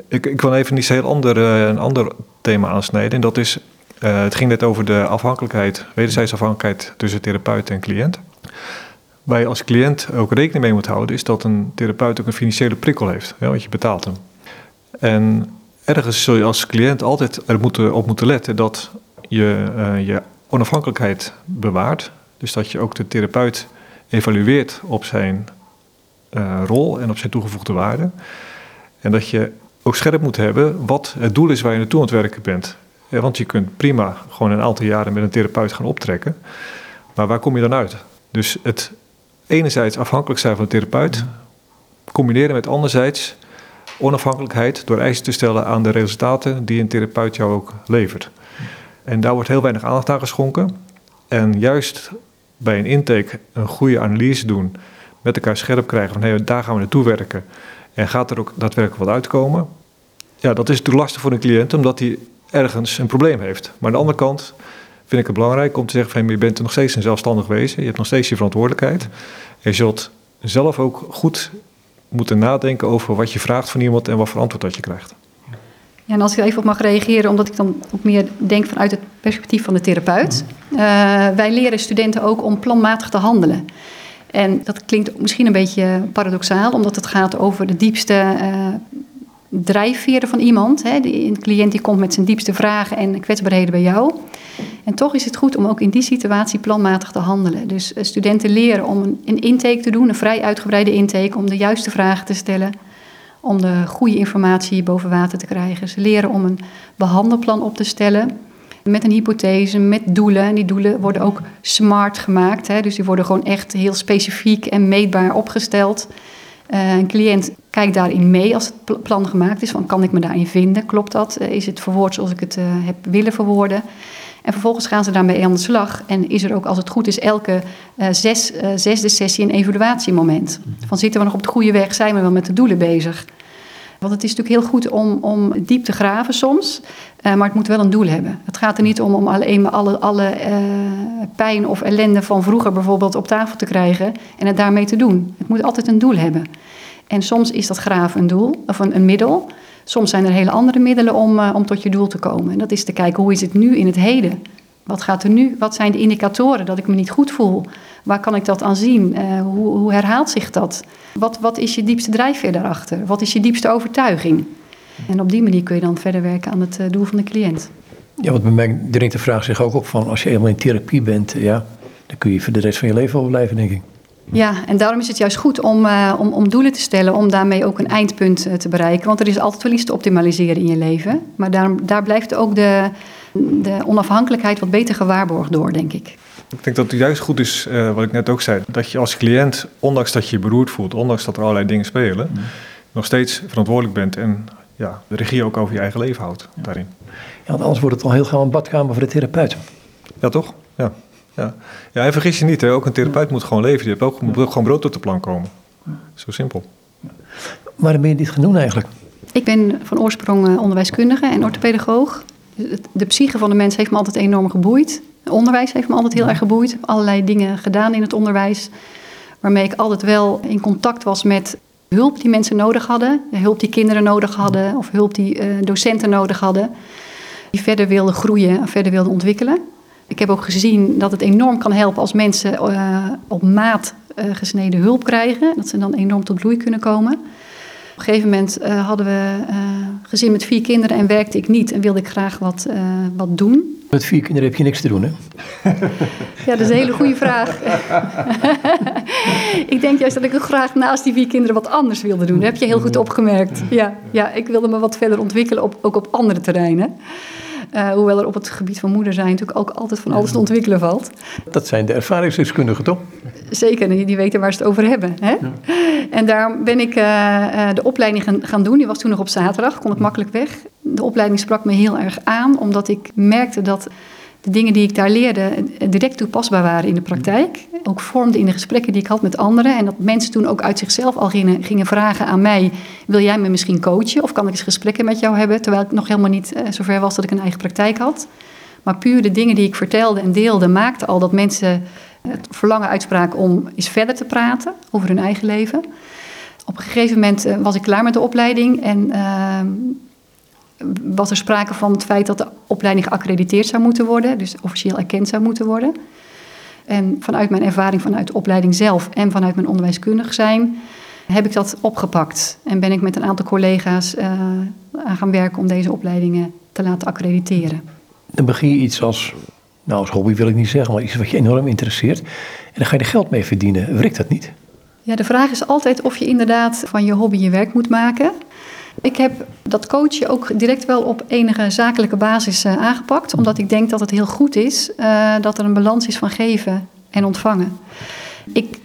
[0.08, 3.12] Ik, ik wil even iets heel ander, een ander thema aansnijden.
[3.12, 3.58] En dat is,
[4.00, 8.20] het ging net over de afhankelijkheid, wederzijdse afhankelijkheid tussen therapeut en cliënt.
[9.24, 12.34] Waar je als cliënt ook rekening mee moet houden, is dat een therapeut ook een
[12.34, 13.36] financiële prikkel heeft.
[13.40, 14.16] Ja, want je betaalt hem.
[15.00, 15.50] En
[15.84, 18.92] ergens zul je als cliënt altijd er moeten, op moeten letten dat
[19.28, 22.12] je uh, je onafhankelijkheid bewaart.
[22.38, 23.68] Dus dat je ook de therapeut
[24.10, 25.48] evalueert op zijn
[26.32, 28.10] uh, rol en op zijn toegevoegde waarde.
[29.02, 29.52] En dat je
[29.84, 32.78] ook scherp moet hebben wat het doel is waar je naartoe aan het werken bent.
[33.08, 36.38] Ja, want je kunt prima gewoon een aantal jaren met een therapeut gaan optrekken.
[37.16, 37.96] Maar waar kom je dan uit?
[38.32, 38.92] Dus het
[39.48, 41.24] enerzijds afhankelijk zijn van de therapeut,
[42.12, 43.36] combineren met anderzijds
[44.04, 48.30] onafhankelijkheid door eisen te stellen aan de resultaten die een therapeut jou ook levert.
[49.04, 50.70] En daar wordt heel weinig aandacht aan geschonken.
[51.28, 52.12] En juist
[52.58, 54.76] bij een intake een goede analyse doen,
[55.22, 57.46] met elkaar scherp krijgen van hey, daar gaan we naartoe werken.
[57.94, 59.68] En gaat er ook daadwerkelijk wat uitkomen?
[60.36, 62.18] Ja, dat is natuurlijk lastig voor een cliënt, omdat hij
[62.50, 63.72] ergens een probleem heeft.
[63.78, 64.54] Maar aan de andere kant
[65.06, 67.80] vind ik het belangrijk om te zeggen van je bent nog steeds een zelfstandig wezen.
[67.80, 69.08] Je hebt nog steeds je verantwoordelijkheid.
[69.60, 70.12] Je zult
[70.42, 71.52] zelf ook goed
[72.14, 75.16] moeten nadenken over wat je vraagt van iemand en wat voor antwoord dat je krijgt.
[76.06, 78.66] Ja, en als ik er even op mag reageren, omdat ik dan ook meer denk
[78.66, 80.44] vanuit het perspectief van de therapeut.
[80.72, 80.80] Uh,
[81.36, 83.66] wij leren studenten ook om planmatig te handelen.
[84.32, 88.68] En dat klinkt misschien een beetje paradoxaal, omdat het gaat over de diepste uh,
[89.62, 90.84] drijfveren van iemand.
[90.84, 91.00] Hè.
[91.04, 94.14] Een cliënt die komt met zijn diepste vragen en kwetsbaarheden bij jou.
[94.84, 97.68] En toch is het goed om ook in die situatie planmatig te handelen.
[97.68, 101.50] Dus uh, studenten leren om een, een intake te doen, een vrij uitgebreide intake, om
[101.50, 102.72] de juiste vragen te stellen
[103.46, 105.90] om de goede informatie boven water te krijgen.
[105.90, 106.60] Ze leren om een
[106.96, 108.40] behandelplan op te stellen
[108.84, 110.44] met een hypothese, met doelen.
[110.44, 112.68] En die doelen worden ook smart gemaakt.
[112.68, 112.82] Hè?
[112.82, 116.08] Dus die worden gewoon echt heel specifiek en meetbaar opgesteld.
[116.74, 119.72] Uh, een cliënt kijkt daarin mee als het plan gemaakt is.
[119.72, 120.86] Van, kan ik me daarin vinden?
[120.86, 121.38] Klopt dat?
[121.42, 123.84] Uh, is het verwoord zoals ik het uh, heb willen verwoorden?
[124.42, 126.04] En vervolgens gaan ze daarmee aan de slag.
[126.08, 127.62] En is er ook, als het goed is, elke
[128.12, 130.60] zes, zesde sessie een evaluatiemoment.
[130.88, 131.94] Van zitten we nog op de goede weg?
[131.94, 133.26] Zijn we wel met de doelen bezig?
[134.04, 136.82] Want het is natuurlijk heel goed om, om diep te graven soms,
[137.22, 138.40] uh, maar het moet wel een doel hebben.
[138.46, 140.56] Het gaat er niet om om alleen maar alle, alle uh,
[141.36, 145.36] pijn of ellende van vroeger bijvoorbeeld op tafel te krijgen en het daarmee te doen.
[145.38, 146.44] Het moet altijd een doel hebben.
[147.08, 149.48] En soms is dat graven een doel of een, een middel.
[149.84, 152.52] Soms zijn er hele andere middelen om, uh, om tot je doel te komen.
[152.52, 154.42] En dat is te kijken hoe is het nu in het heden.
[154.84, 155.56] Wat gaat er nu?
[155.60, 157.64] Wat zijn de indicatoren dat ik me niet goed voel?
[158.04, 159.16] Waar kan ik dat aan zien?
[159.18, 160.84] Uh, hoe, hoe, herhaalt zich dat?
[161.14, 163.06] Wat, wat is je diepste drijfveer daarachter?
[163.06, 164.46] Wat is je diepste overtuiging?
[165.10, 167.24] En op die manier kun je dan verder werken aan het uh, doel van de
[167.24, 167.70] cliënt.
[168.22, 170.56] Ja, want bij mij dringt de vraag zich ook op van als je helemaal in
[170.56, 171.66] therapie bent, ja,
[172.06, 173.82] dan kun je voor de rest van je leven wel blijven, denk ik.
[174.32, 177.30] Ja, en daarom is het juist goed om, uh, om, om doelen te stellen, om
[177.30, 179.08] daarmee ook een eindpunt uh, te bereiken.
[179.08, 181.22] Want er is altijd wel iets te optimaliseren in je leven.
[181.36, 182.90] Maar daar, daar blijft ook de,
[183.34, 186.18] de onafhankelijkheid wat beter gewaarborgd door, denk ik.
[186.50, 188.98] Ik denk dat het juist goed is, uh, wat ik net ook zei, dat je
[188.98, 192.40] als cliënt, ondanks dat je je beroerd voelt, ondanks dat er allerlei dingen spelen, mm.
[192.92, 196.62] nog steeds verantwoordelijk bent en ja, de regie ook over je eigen leven houdt ja.
[196.62, 196.88] daarin.
[197.46, 199.58] Ja, want anders wordt het al heel gauw een badkamer voor de therapeut.
[200.20, 200.54] Ja, toch?
[200.76, 200.94] Ja.
[201.36, 201.56] Ja.
[201.92, 203.84] ja, en vergis je niet, hè, ook een therapeut moet gewoon leven.
[203.84, 205.50] Je hebt ook, moet ook gewoon brood op de plank komen.
[206.14, 206.64] Zo simpel.
[207.76, 208.88] Waarom ben je dit gaan doen eigenlijk?
[209.32, 212.24] Ik ben van oorsprong uh, onderwijskundige en orthopedagoog.
[212.92, 215.02] De psyche van de mens heeft me altijd enorm geboeid.
[215.30, 216.72] Onderwijs heeft me altijd heel erg geboeid.
[216.72, 218.70] Ik heb allerlei dingen gedaan in het onderwijs.
[219.40, 223.22] Waarmee ik altijd wel in contact was met hulp die mensen nodig hadden.
[223.32, 224.78] Hulp die kinderen nodig hadden.
[224.78, 226.70] Of hulp die uh, docenten nodig hadden.
[227.50, 229.58] Die verder wilden groeien en verder wilden ontwikkelen.
[230.08, 234.26] Ik heb ook gezien dat het enorm kan helpen als mensen uh, op maat uh,
[234.36, 235.54] gesneden hulp krijgen.
[235.56, 237.20] Dat ze dan enorm tot bloei kunnen komen.
[237.94, 239.36] Op een gegeven moment uh, hadden we
[240.02, 241.72] gezin met vier kinderen en werkte ik niet.
[241.72, 242.68] En wilde ik graag wat,
[243.16, 243.84] wat doen.
[243.94, 245.10] Met vier kinderen heb je niks te doen, hè?
[246.46, 247.60] Ja, dat is een hele goede vraag.
[249.76, 252.36] ik denk juist dat ik ook graag naast die vier kinderen wat anders wilde doen.
[252.36, 253.62] Dat heb je heel goed opgemerkt.
[253.70, 256.96] Ja, ja ik wilde me wat verder ontwikkelen, op, ook op andere terreinen.
[257.76, 260.38] Uh, hoewel er op het gebied van moeder zijn natuurlijk ook altijd van alles te
[260.38, 261.10] ontwikkelen valt.
[261.52, 262.98] Dat zijn de ervaringsdeskundigen, toch?
[263.50, 265.16] Zeker, die, die weten waar ze het over hebben.
[265.22, 265.32] Hè?
[265.32, 265.52] Ja.
[266.12, 268.78] En daar ben ik uh, uh, de opleiding gaan, gaan, doen.
[268.78, 270.50] Die was toen nog op zaterdag, kon ik makkelijk weg.
[270.82, 273.88] De opleiding sprak me heel erg aan, omdat ik merkte dat
[274.44, 275.52] de dingen die ik daar leerde
[275.90, 277.68] direct toepasbaar waren in de praktijk.
[277.84, 279.78] Ook vormden in de gesprekken die ik had met anderen.
[279.78, 282.72] En dat mensen toen ook uit zichzelf al gingen, gingen vragen aan mij:
[283.08, 284.24] Wil jij me misschien coachen?
[284.24, 285.62] Of kan ik eens gesprekken met jou hebben?
[285.62, 288.28] Terwijl ik nog helemaal niet uh, zover was dat ik een eigen praktijk had.
[288.84, 291.84] Maar puur de dingen die ik vertelde en deelde, maakten al dat mensen
[292.28, 295.84] het verlangen uitspraken om eens verder te praten over hun eigen leven.
[296.66, 299.08] Op een gegeven moment uh, was ik klaar met de opleiding en.
[299.08, 299.60] Uh,
[301.04, 304.98] was er sprake van het feit dat de opleiding geaccrediteerd zou moeten worden, dus officieel
[304.98, 305.96] erkend zou moeten worden.
[306.86, 310.82] En vanuit mijn ervaring vanuit de opleiding zelf en vanuit mijn onderwijskundig zijn,
[311.26, 312.58] heb ik dat opgepakt.
[312.64, 314.32] En ben ik met een aantal collega's uh,
[315.06, 317.82] aan gaan werken om deze opleidingen te laten accrediteren.
[318.32, 319.34] Dan begin je iets als,
[319.84, 322.20] nou als hobby wil ik niet zeggen, maar iets wat je enorm interesseert.
[322.20, 323.98] En dan ga je er geld mee verdienen.
[323.98, 324.52] Werkt dat niet?
[325.02, 328.32] Ja, de vraag is altijd of je inderdaad van je hobby je werk moet maken.
[329.02, 333.34] Ik heb dat coachen ook direct wel op enige zakelijke basis uh, aangepakt.
[333.34, 336.30] Omdat ik denk dat het heel goed is uh, dat er een balans is van
[336.30, 337.78] geven en ontvangen.
[338.54, 338.80] Ik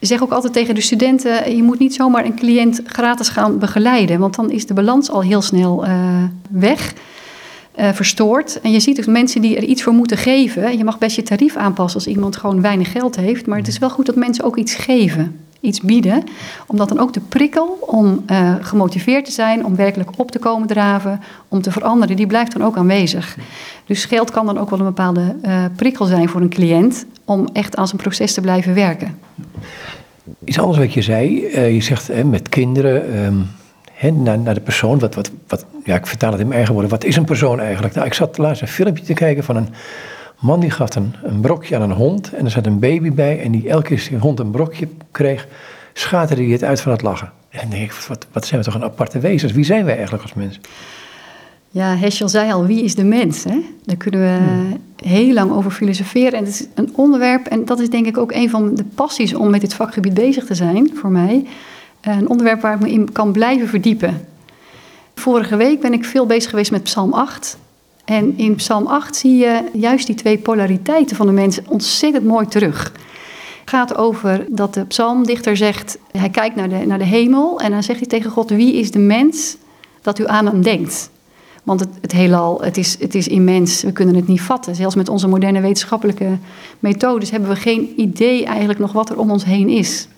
[0.00, 4.18] zeg ook altijd tegen de studenten: je moet niet zomaar een cliënt gratis gaan begeleiden.
[4.18, 6.94] Want dan is de balans al heel snel uh, weg.
[7.76, 8.60] Verstoord.
[8.60, 10.78] En je ziet ook mensen die er iets voor moeten geven.
[10.78, 13.46] Je mag best je tarief aanpassen als iemand gewoon weinig geld heeft.
[13.46, 16.24] Maar het is wel goed dat mensen ook iets geven iets bieden.
[16.66, 20.68] Omdat dan ook de prikkel om uh, gemotiveerd te zijn, om werkelijk op te komen
[20.68, 23.36] draven, om te veranderen, die blijft dan ook aanwezig.
[23.86, 27.48] Dus geld kan dan ook wel een bepaalde uh, prikkel zijn voor een cliënt om
[27.52, 29.18] echt aan zijn proces te blijven werken.
[30.44, 33.48] Iets anders wat je zei, uh, je zegt met kinderen.
[34.12, 34.98] Naar, naar, de persoon.
[34.98, 36.92] Wat, wat, wat, ja, ik vertaal het in mijn eigen woorden.
[36.92, 37.94] Wat is een persoon eigenlijk?
[37.94, 39.68] Nou, ik zat laatst een filmpje te kijken van een
[40.44, 43.42] man die gaf een, een brokje aan een hond en er zat een baby bij
[43.42, 45.46] en die elke keer als die hond een brokje kreeg,
[45.92, 47.32] schaterde hij het uit van het lachen.
[47.48, 49.52] En dan denk ik, wat, wat zijn we toch een aparte wezens?
[49.52, 50.62] Wie zijn wij eigenlijk als mensen?
[51.70, 53.44] Ja, Heschel zei al, wie is de mens?
[53.44, 53.60] Hè?
[53.84, 54.80] Daar kunnen we hmm.
[54.96, 56.32] heel lang over filosoferen.
[56.32, 59.34] En het is een onderwerp, en dat is denk ik ook een van de passies
[59.34, 61.46] om met dit vakgebied bezig te zijn, voor mij.
[62.00, 64.26] Een onderwerp waar ik me in kan blijven verdiepen.
[65.14, 67.58] Vorige week ben ik veel bezig geweest met Psalm 8.
[68.04, 72.46] En in Psalm 8 zie je juist die twee polariteiten van de mensen ontzettend mooi
[72.46, 72.92] terug.
[73.60, 77.70] Het gaat over dat de psalmdichter zegt, hij kijkt naar de, naar de hemel en
[77.70, 79.56] dan zegt hij tegen God, wie is de mens
[80.02, 81.10] dat u aan hem denkt?
[81.62, 84.74] Want het, het heelal, het is, het is immens, we kunnen het niet vatten.
[84.74, 86.38] Zelfs met onze moderne wetenschappelijke
[86.78, 90.08] methodes hebben we geen idee eigenlijk nog wat er om ons heen is.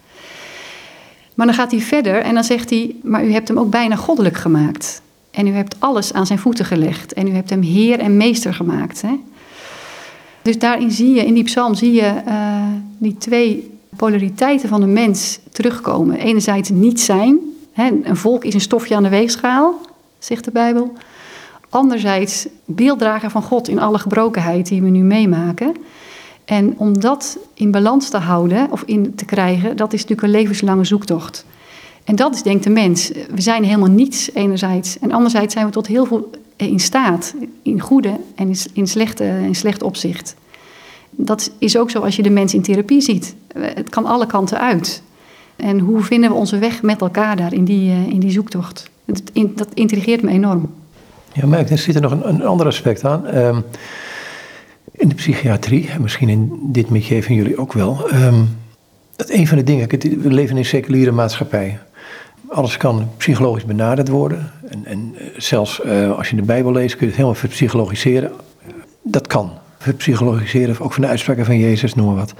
[1.35, 3.97] Maar dan gaat hij verder en dan zegt hij, maar u hebt hem ook bijna
[3.97, 5.03] goddelijk gemaakt.
[5.37, 7.13] En u hebt alles aan zijn voeten gelegd.
[7.13, 9.03] En u hebt hem heer en meester gemaakt.
[9.03, 9.21] Hè?
[10.43, 12.63] Dus daarin zie je, in die psalm zie je uh,
[12.99, 16.19] die twee polariteiten van de mens terugkomen.
[16.19, 17.39] Enerzijds niet zijn.
[17.73, 17.91] Hè?
[18.03, 19.81] Een volk is een stofje aan de weegschaal,
[20.19, 20.93] zegt de Bijbel.
[21.69, 25.77] Anderzijds beelddrager van God in alle gebrokenheid die we nu meemaken.
[26.45, 30.41] En om dat in balans te houden of in te krijgen, dat is natuurlijk een
[30.41, 31.45] levenslange zoektocht.
[32.07, 33.11] En dat is denk de mens.
[33.31, 34.99] We zijn helemaal niets enerzijds.
[34.99, 37.35] En anderzijds zijn we tot heel veel in staat.
[37.63, 40.37] In goede en in slechte, in slecht opzicht.
[41.11, 43.35] Dat is ook zo als je de mens in therapie ziet.
[43.55, 45.03] Het kan alle kanten uit.
[45.57, 48.91] En hoe vinden we onze weg met elkaar daar in die, eh, in die zoektocht?
[49.55, 50.71] Dat, intrigeert me enorm.
[51.33, 53.37] Ja, maar er zit er nog een, een ander aspect aan.
[53.37, 53.65] Um,
[54.93, 58.15] in de psychiatrie, en misschien in dit métier van jullie ook wel.
[58.15, 58.49] Um,
[59.17, 59.89] dat een van de dingen,
[60.23, 61.79] we leven in een seculiere maatschappij.
[62.49, 64.53] Alles kan psychologisch benaderd worden.
[64.69, 68.33] En, en eh, zelfs uh, als je de Bijbel leest kun je het helemaal verpsychologiseren.
[69.03, 69.51] Dat kan.
[69.79, 72.35] Verpsychologiseren, ook van de uitspraken van Jezus, noem maar wat.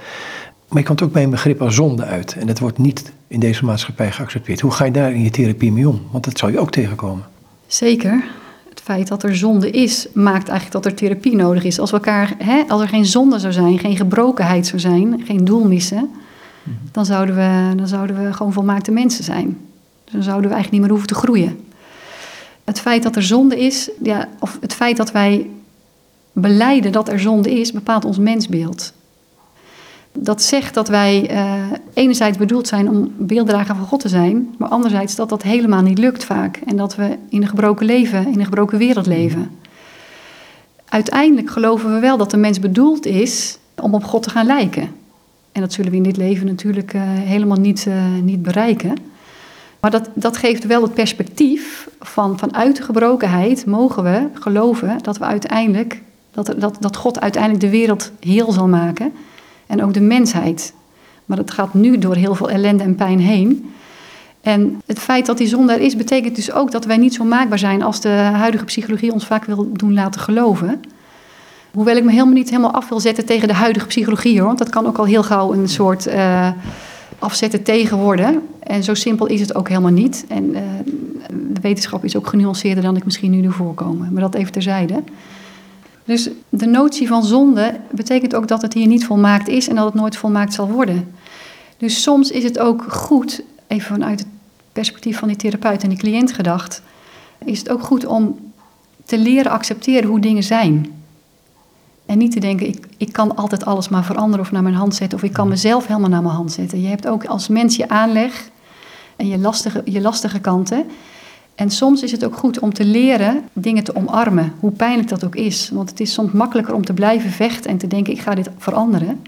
[0.67, 2.35] Maar je komt ook bij een begrip als zonde uit.
[2.39, 4.59] En dat wordt niet in deze maatschappij geaccepteerd.
[4.59, 6.01] Hoe ga je daar in je therapie mee om?
[6.11, 7.25] Want dat zou je ook tegenkomen.
[7.67, 8.23] Zeker.
[8.69, 11.79] Het feit dat er zonde is, maakt eigenlijk dat er therapie nodig is.
[11.79, 15.45] Als, we elkaar, hè, als er geen zonde zou zijn, geen gebrokenheid zou zijn, geen
[15.45, 16.09] doel missen,
[16.63, 16.75] mhm.
[16.91, 19.57] dan, zouden we, dan zouden we gewoon volmaakte mensen zijn.
[20.11, 21.65] Dan zouden we eigenlijk niet meer hoeven te groeien.
[22.63, 25.49] Het feit dat er zonde is, ja, of het feit dat wij
[26.31, 28.93] beleiden dat er zonde is, bepaalt ons mensbeeld.
[30.13, 34.69] Dat zegt dat wij uh, enerzijds bedoeld zijn om beelddrager van God te zijn, maar
[34.69, 36.59] anderzijds dat dat helemaal niet lukt vaak.
[36.65, 39.51] En dat we in een gebroken leven, in een gebroken wereld leven.
[40.89, 44.89] Uiteindelijk geloven we wel dat de mens bedoeld is om op God te gaan lijken.
[45.51, 48.95] En dat zullen we in dit leven natuurlijk uh, helemaal niet, uh, niet bereiken.
[49.79, 55.17] Maar dat, dat geeft wel het perspectief van vanuit de gebrokenheid mogen we geloven dat
[55.17, 59.13] we uiteindelijk, dat, dat, dat God uiteindelijk de wereld heel zal maken
[59.67, 60.73] en ook de mensheid.
[61.25, 63.73] Maar dat gaat nu door heel veel ellende en pijn heen.
[64.41, 67.23] En het feit dat die zonde er is, betekent dus ook dat wij niet zo
[67.23, 70.81] maakbaar zijn als de huidige psychologie ons vaak wil doen laten geloven.
[71.71, 74.47] Hoewel ik me helemaal niet helemaal af wil zetten tegen de huidige psychologie hoor.
[74.47, 76.07] Want dat kan ook al heel gauw een soort.
[76.07, 76.49] Uh,
[77.19, 78.41] afzetten tegen worden.
[78.59, 80.25] En zo simpel is het ook helemaal niet.
[80.27, 80.61] En uh,
[81.53, 84.13] de wetenschap is ook genuanceerder dan ik misschien nu doe voorkomen.
[84.13, 85.03] Maar dat even terzijde.
[86.05, 89.85] Dus de notie van zonde betekent ook dat het hier niet volmaakt is en dat
[89.85, 91.13] het nooit volmaakt zal worden.
[91.77, 94.27] Dus soms is het ook goed, even vanuit het
[94.71, 96.81] perspectief van die therapeut en die cliënt gedacht,
[97.45, 98.39] is het ook goed om
[99.05, 100.96] te leren accepteren hoe dingen zijn.
[102.07, 104.95] En niet te denken, ik, ik kan altijd alles maar veranderen of naar mijn hand
[104.95, 105.17] zetten.
[105.17, 106.81] Of ik kan mezelf helemaal naar mijn hand zetten.
[106.81, 108.49] Je hebt ook als mens je aanleg.
[109.15, 110.85] en je lastige, je lastige kanten.
[111.55, 115.25] En soms is het ook goed om te leren dingen te omarmen, hoe pijnlijk dat
[115.25, 115.69] ook is.
[115.73, 118.49] Want het is soms makkelijker om te blijven vechten en te denken: ik ga dit
[118.57, 119.21] veranderen.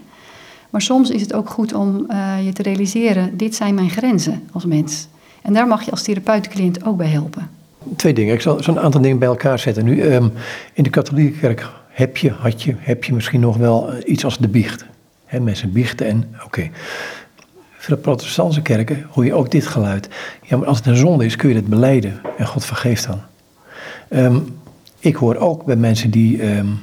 [0.70, 4.42] Maar soms is het ook goed om uh, je te realiseren: dit zijn mijn grenzen
[4.52, 5.08] als mens.
[5.42, 7.50] En daar mag je als therapeut ook bij helpen.
[7.96, 8.34] Twee dingen.
[8.34, 10.02] Ik zal zo'n aantal dingen bij elkaar zetten nu.
[10.02, 10.32] Um,
[10.72, 14.24] in de katholieke kerk heb je, had je, heb je misschien nog wel eh, iets
[14.24, 14.84] als de biecht.
[15.24, 16.44] He, mensen biechten en oké.
[16.44, 16.70] Okay.
[17.78, 20.08] Voor de protestantse kerken hoor je ook dit geluid.
[20.42, 22.20] Ja, maar als het een zonde is, kun je het beleiden.
[22.38, 23.20] En God vergeeft dan.
[24.10, 24.58] Um,
[24.98, 26.82] ik hoor ook bij mensen die, um,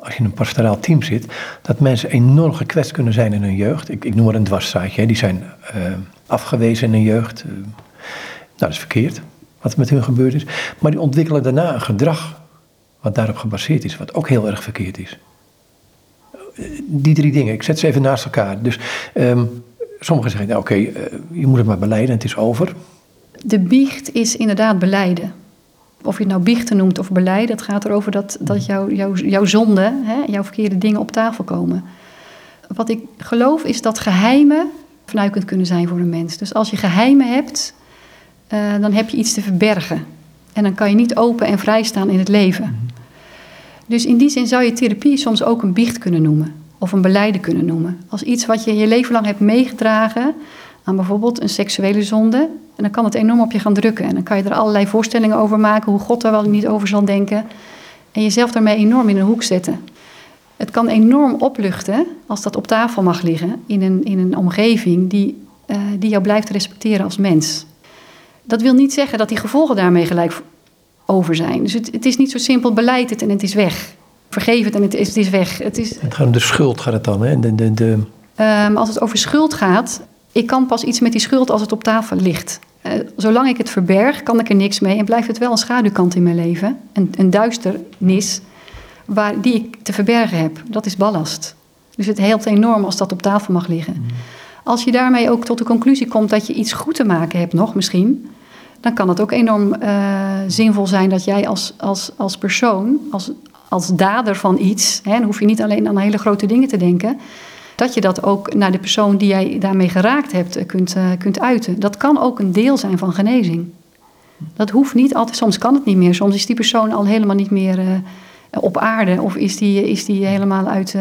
[0.00, 1.26] als je in een pastoraal team zit,
[1.62, 3.90] dat mensen enorm gekwetst kunnen zijn in hun jeugd.
[3.90, 5.06] Ik, ik noem maar een dwarsstraatje.
[5.06, 5.42] Die zijn
[5.76, 5.82] uh,
[6.26, 7.44] afgewezen in hun jeugd.
[7.46, 7.64] Uh, nou,
[8.56, 9.20] dat is verkeerd
[9.60, 10.46] wat met hun gebeurd is.
[10.78, 12.40] Maar die ontwikkelen daarna een gedrag
[13.00, 15.18] wat daarop gebaseerd is, wat ook heel erg verkeerd is.
[16.86, 18.62] Die drie dingen, ik zet ze even naast elkaar.
[18.62, 18.78] Dus
[19.14, 19.64] um,
[20.00, 20.92] sommigen zeggen, nou, oké, uh,
[21.30, 22.74] je moet het maar beleiden en het is over.
[23.44, 25.32] De biecht is inderdaad beleiden.
[26.02, 29.28] Of je het nou biechten noemt of beleiden, het gaat erover dat, dat jouw jou,
[29.28, 31.84] jouw zonde, hè, jouw verkeerde dingen op tafel komen.
[32.74, 34.70] Wat ik geloof is dat geheimen
[35.04, 36.36] vernuikend kunnen zijn voor een mens.
[36.36, 37.74] Dus als je geheimen hebt,
[38.52, 40.06] uh, dan heb je iets te verbergen.
[40.58, 42.90] En dan kan je niet open en vrij staan in het leven.
[43.86, 46.54] Dus in die zin zou je therapie soms ook een biecht kunnen noemen.
[46.78, 48.00] Of een beleiden kunnen noemen.
[48.08, 50.34] Als iets wat je je leven lang hebt meegedragen
[50.84, 52.38] aan bijvoorbeeld een seksuele zonde.
[52.76, 54.04] En dan kan het enorm op je gaan drukken.
[54.04, 56.88] En dan kan je er allerlei voorstellingen over maken, hoe God er wel niet over
[56.88, 57.46] zal denken.
[58.12, 59.80] En jezelf daarmee enorm in een hoek zetten.
[60.56, 65.10] Het kan enorm opluchten als dat op tafel mag liggen in een, in een omgeving
[65.10, 67.66] die, uh, die jou blijft respecteren als mens.
[68.48, 70.42] Dat wil niet zeggen dat die gevolgen daarmee gelijk
[71.06, 71.62] over zijn.
[71.62, 73.94] Dus het, het is niet zo simpel, beleid het en het is weg.
[74.30, 75.58] Vergeef het en het is, het is weg.
[75.58, 77.22] Het, is, het gaat om de schuld, gaat het dan?
[77.22, 77.40] Hè?
[77.40, 77.98] De, de, de...
[78.66, 80.00] Um, als het over schuld gaat,
[80.32, 82.58] ik kan pas iets met die schuld als het op tafel ligt.
[82.86, 85.56] Uh, zolang ik het verberg, kan ik er niks mee en blijft het wel een
[85.56, 86.78] schaduwkant in mijn leven.
[86.92, 88.40] Een, een duisternis
[89.04, 90.62] waar, die ik te verbergen heb.
[90.68, 91.54] Dat is ballast.
[91.96, 93.94] Dus het helpt enorm als dat op tafel mag liggen.
[93.98, 94.06] Mm.
[94.64, 97.52] Als je daarmee ook tot de conclusie komt dat je iets goed te maken hebt,
[97.52, 98.30] nog misschien,
[98.80, 103.30] dan kan het ook enorm uh, zinvol zijn dat jij als, als, als persoon, als,
[103.68, 106.76] als dader van iets, hè, dan hoef je niet alleen aan hele grote dingen te
[106.76, 107.18] denken,
[107.74, 111.04] dat je dat ook naar de persoon die jij daarmee geraakt hebt eh, kunt, uh,
[111.18, 111.80] kunt uiten.
[111.80, 113.66] Dat kan ook een deel zijn van genezing.
[114.54, 116.14] Dat hoeft niet altijd, soms kan het niet meer.
[116.14, 118.02] Soms is die persoon al helemaal niet meer
[118.50, 120.94] op aarde of is die, is die helemaal uit,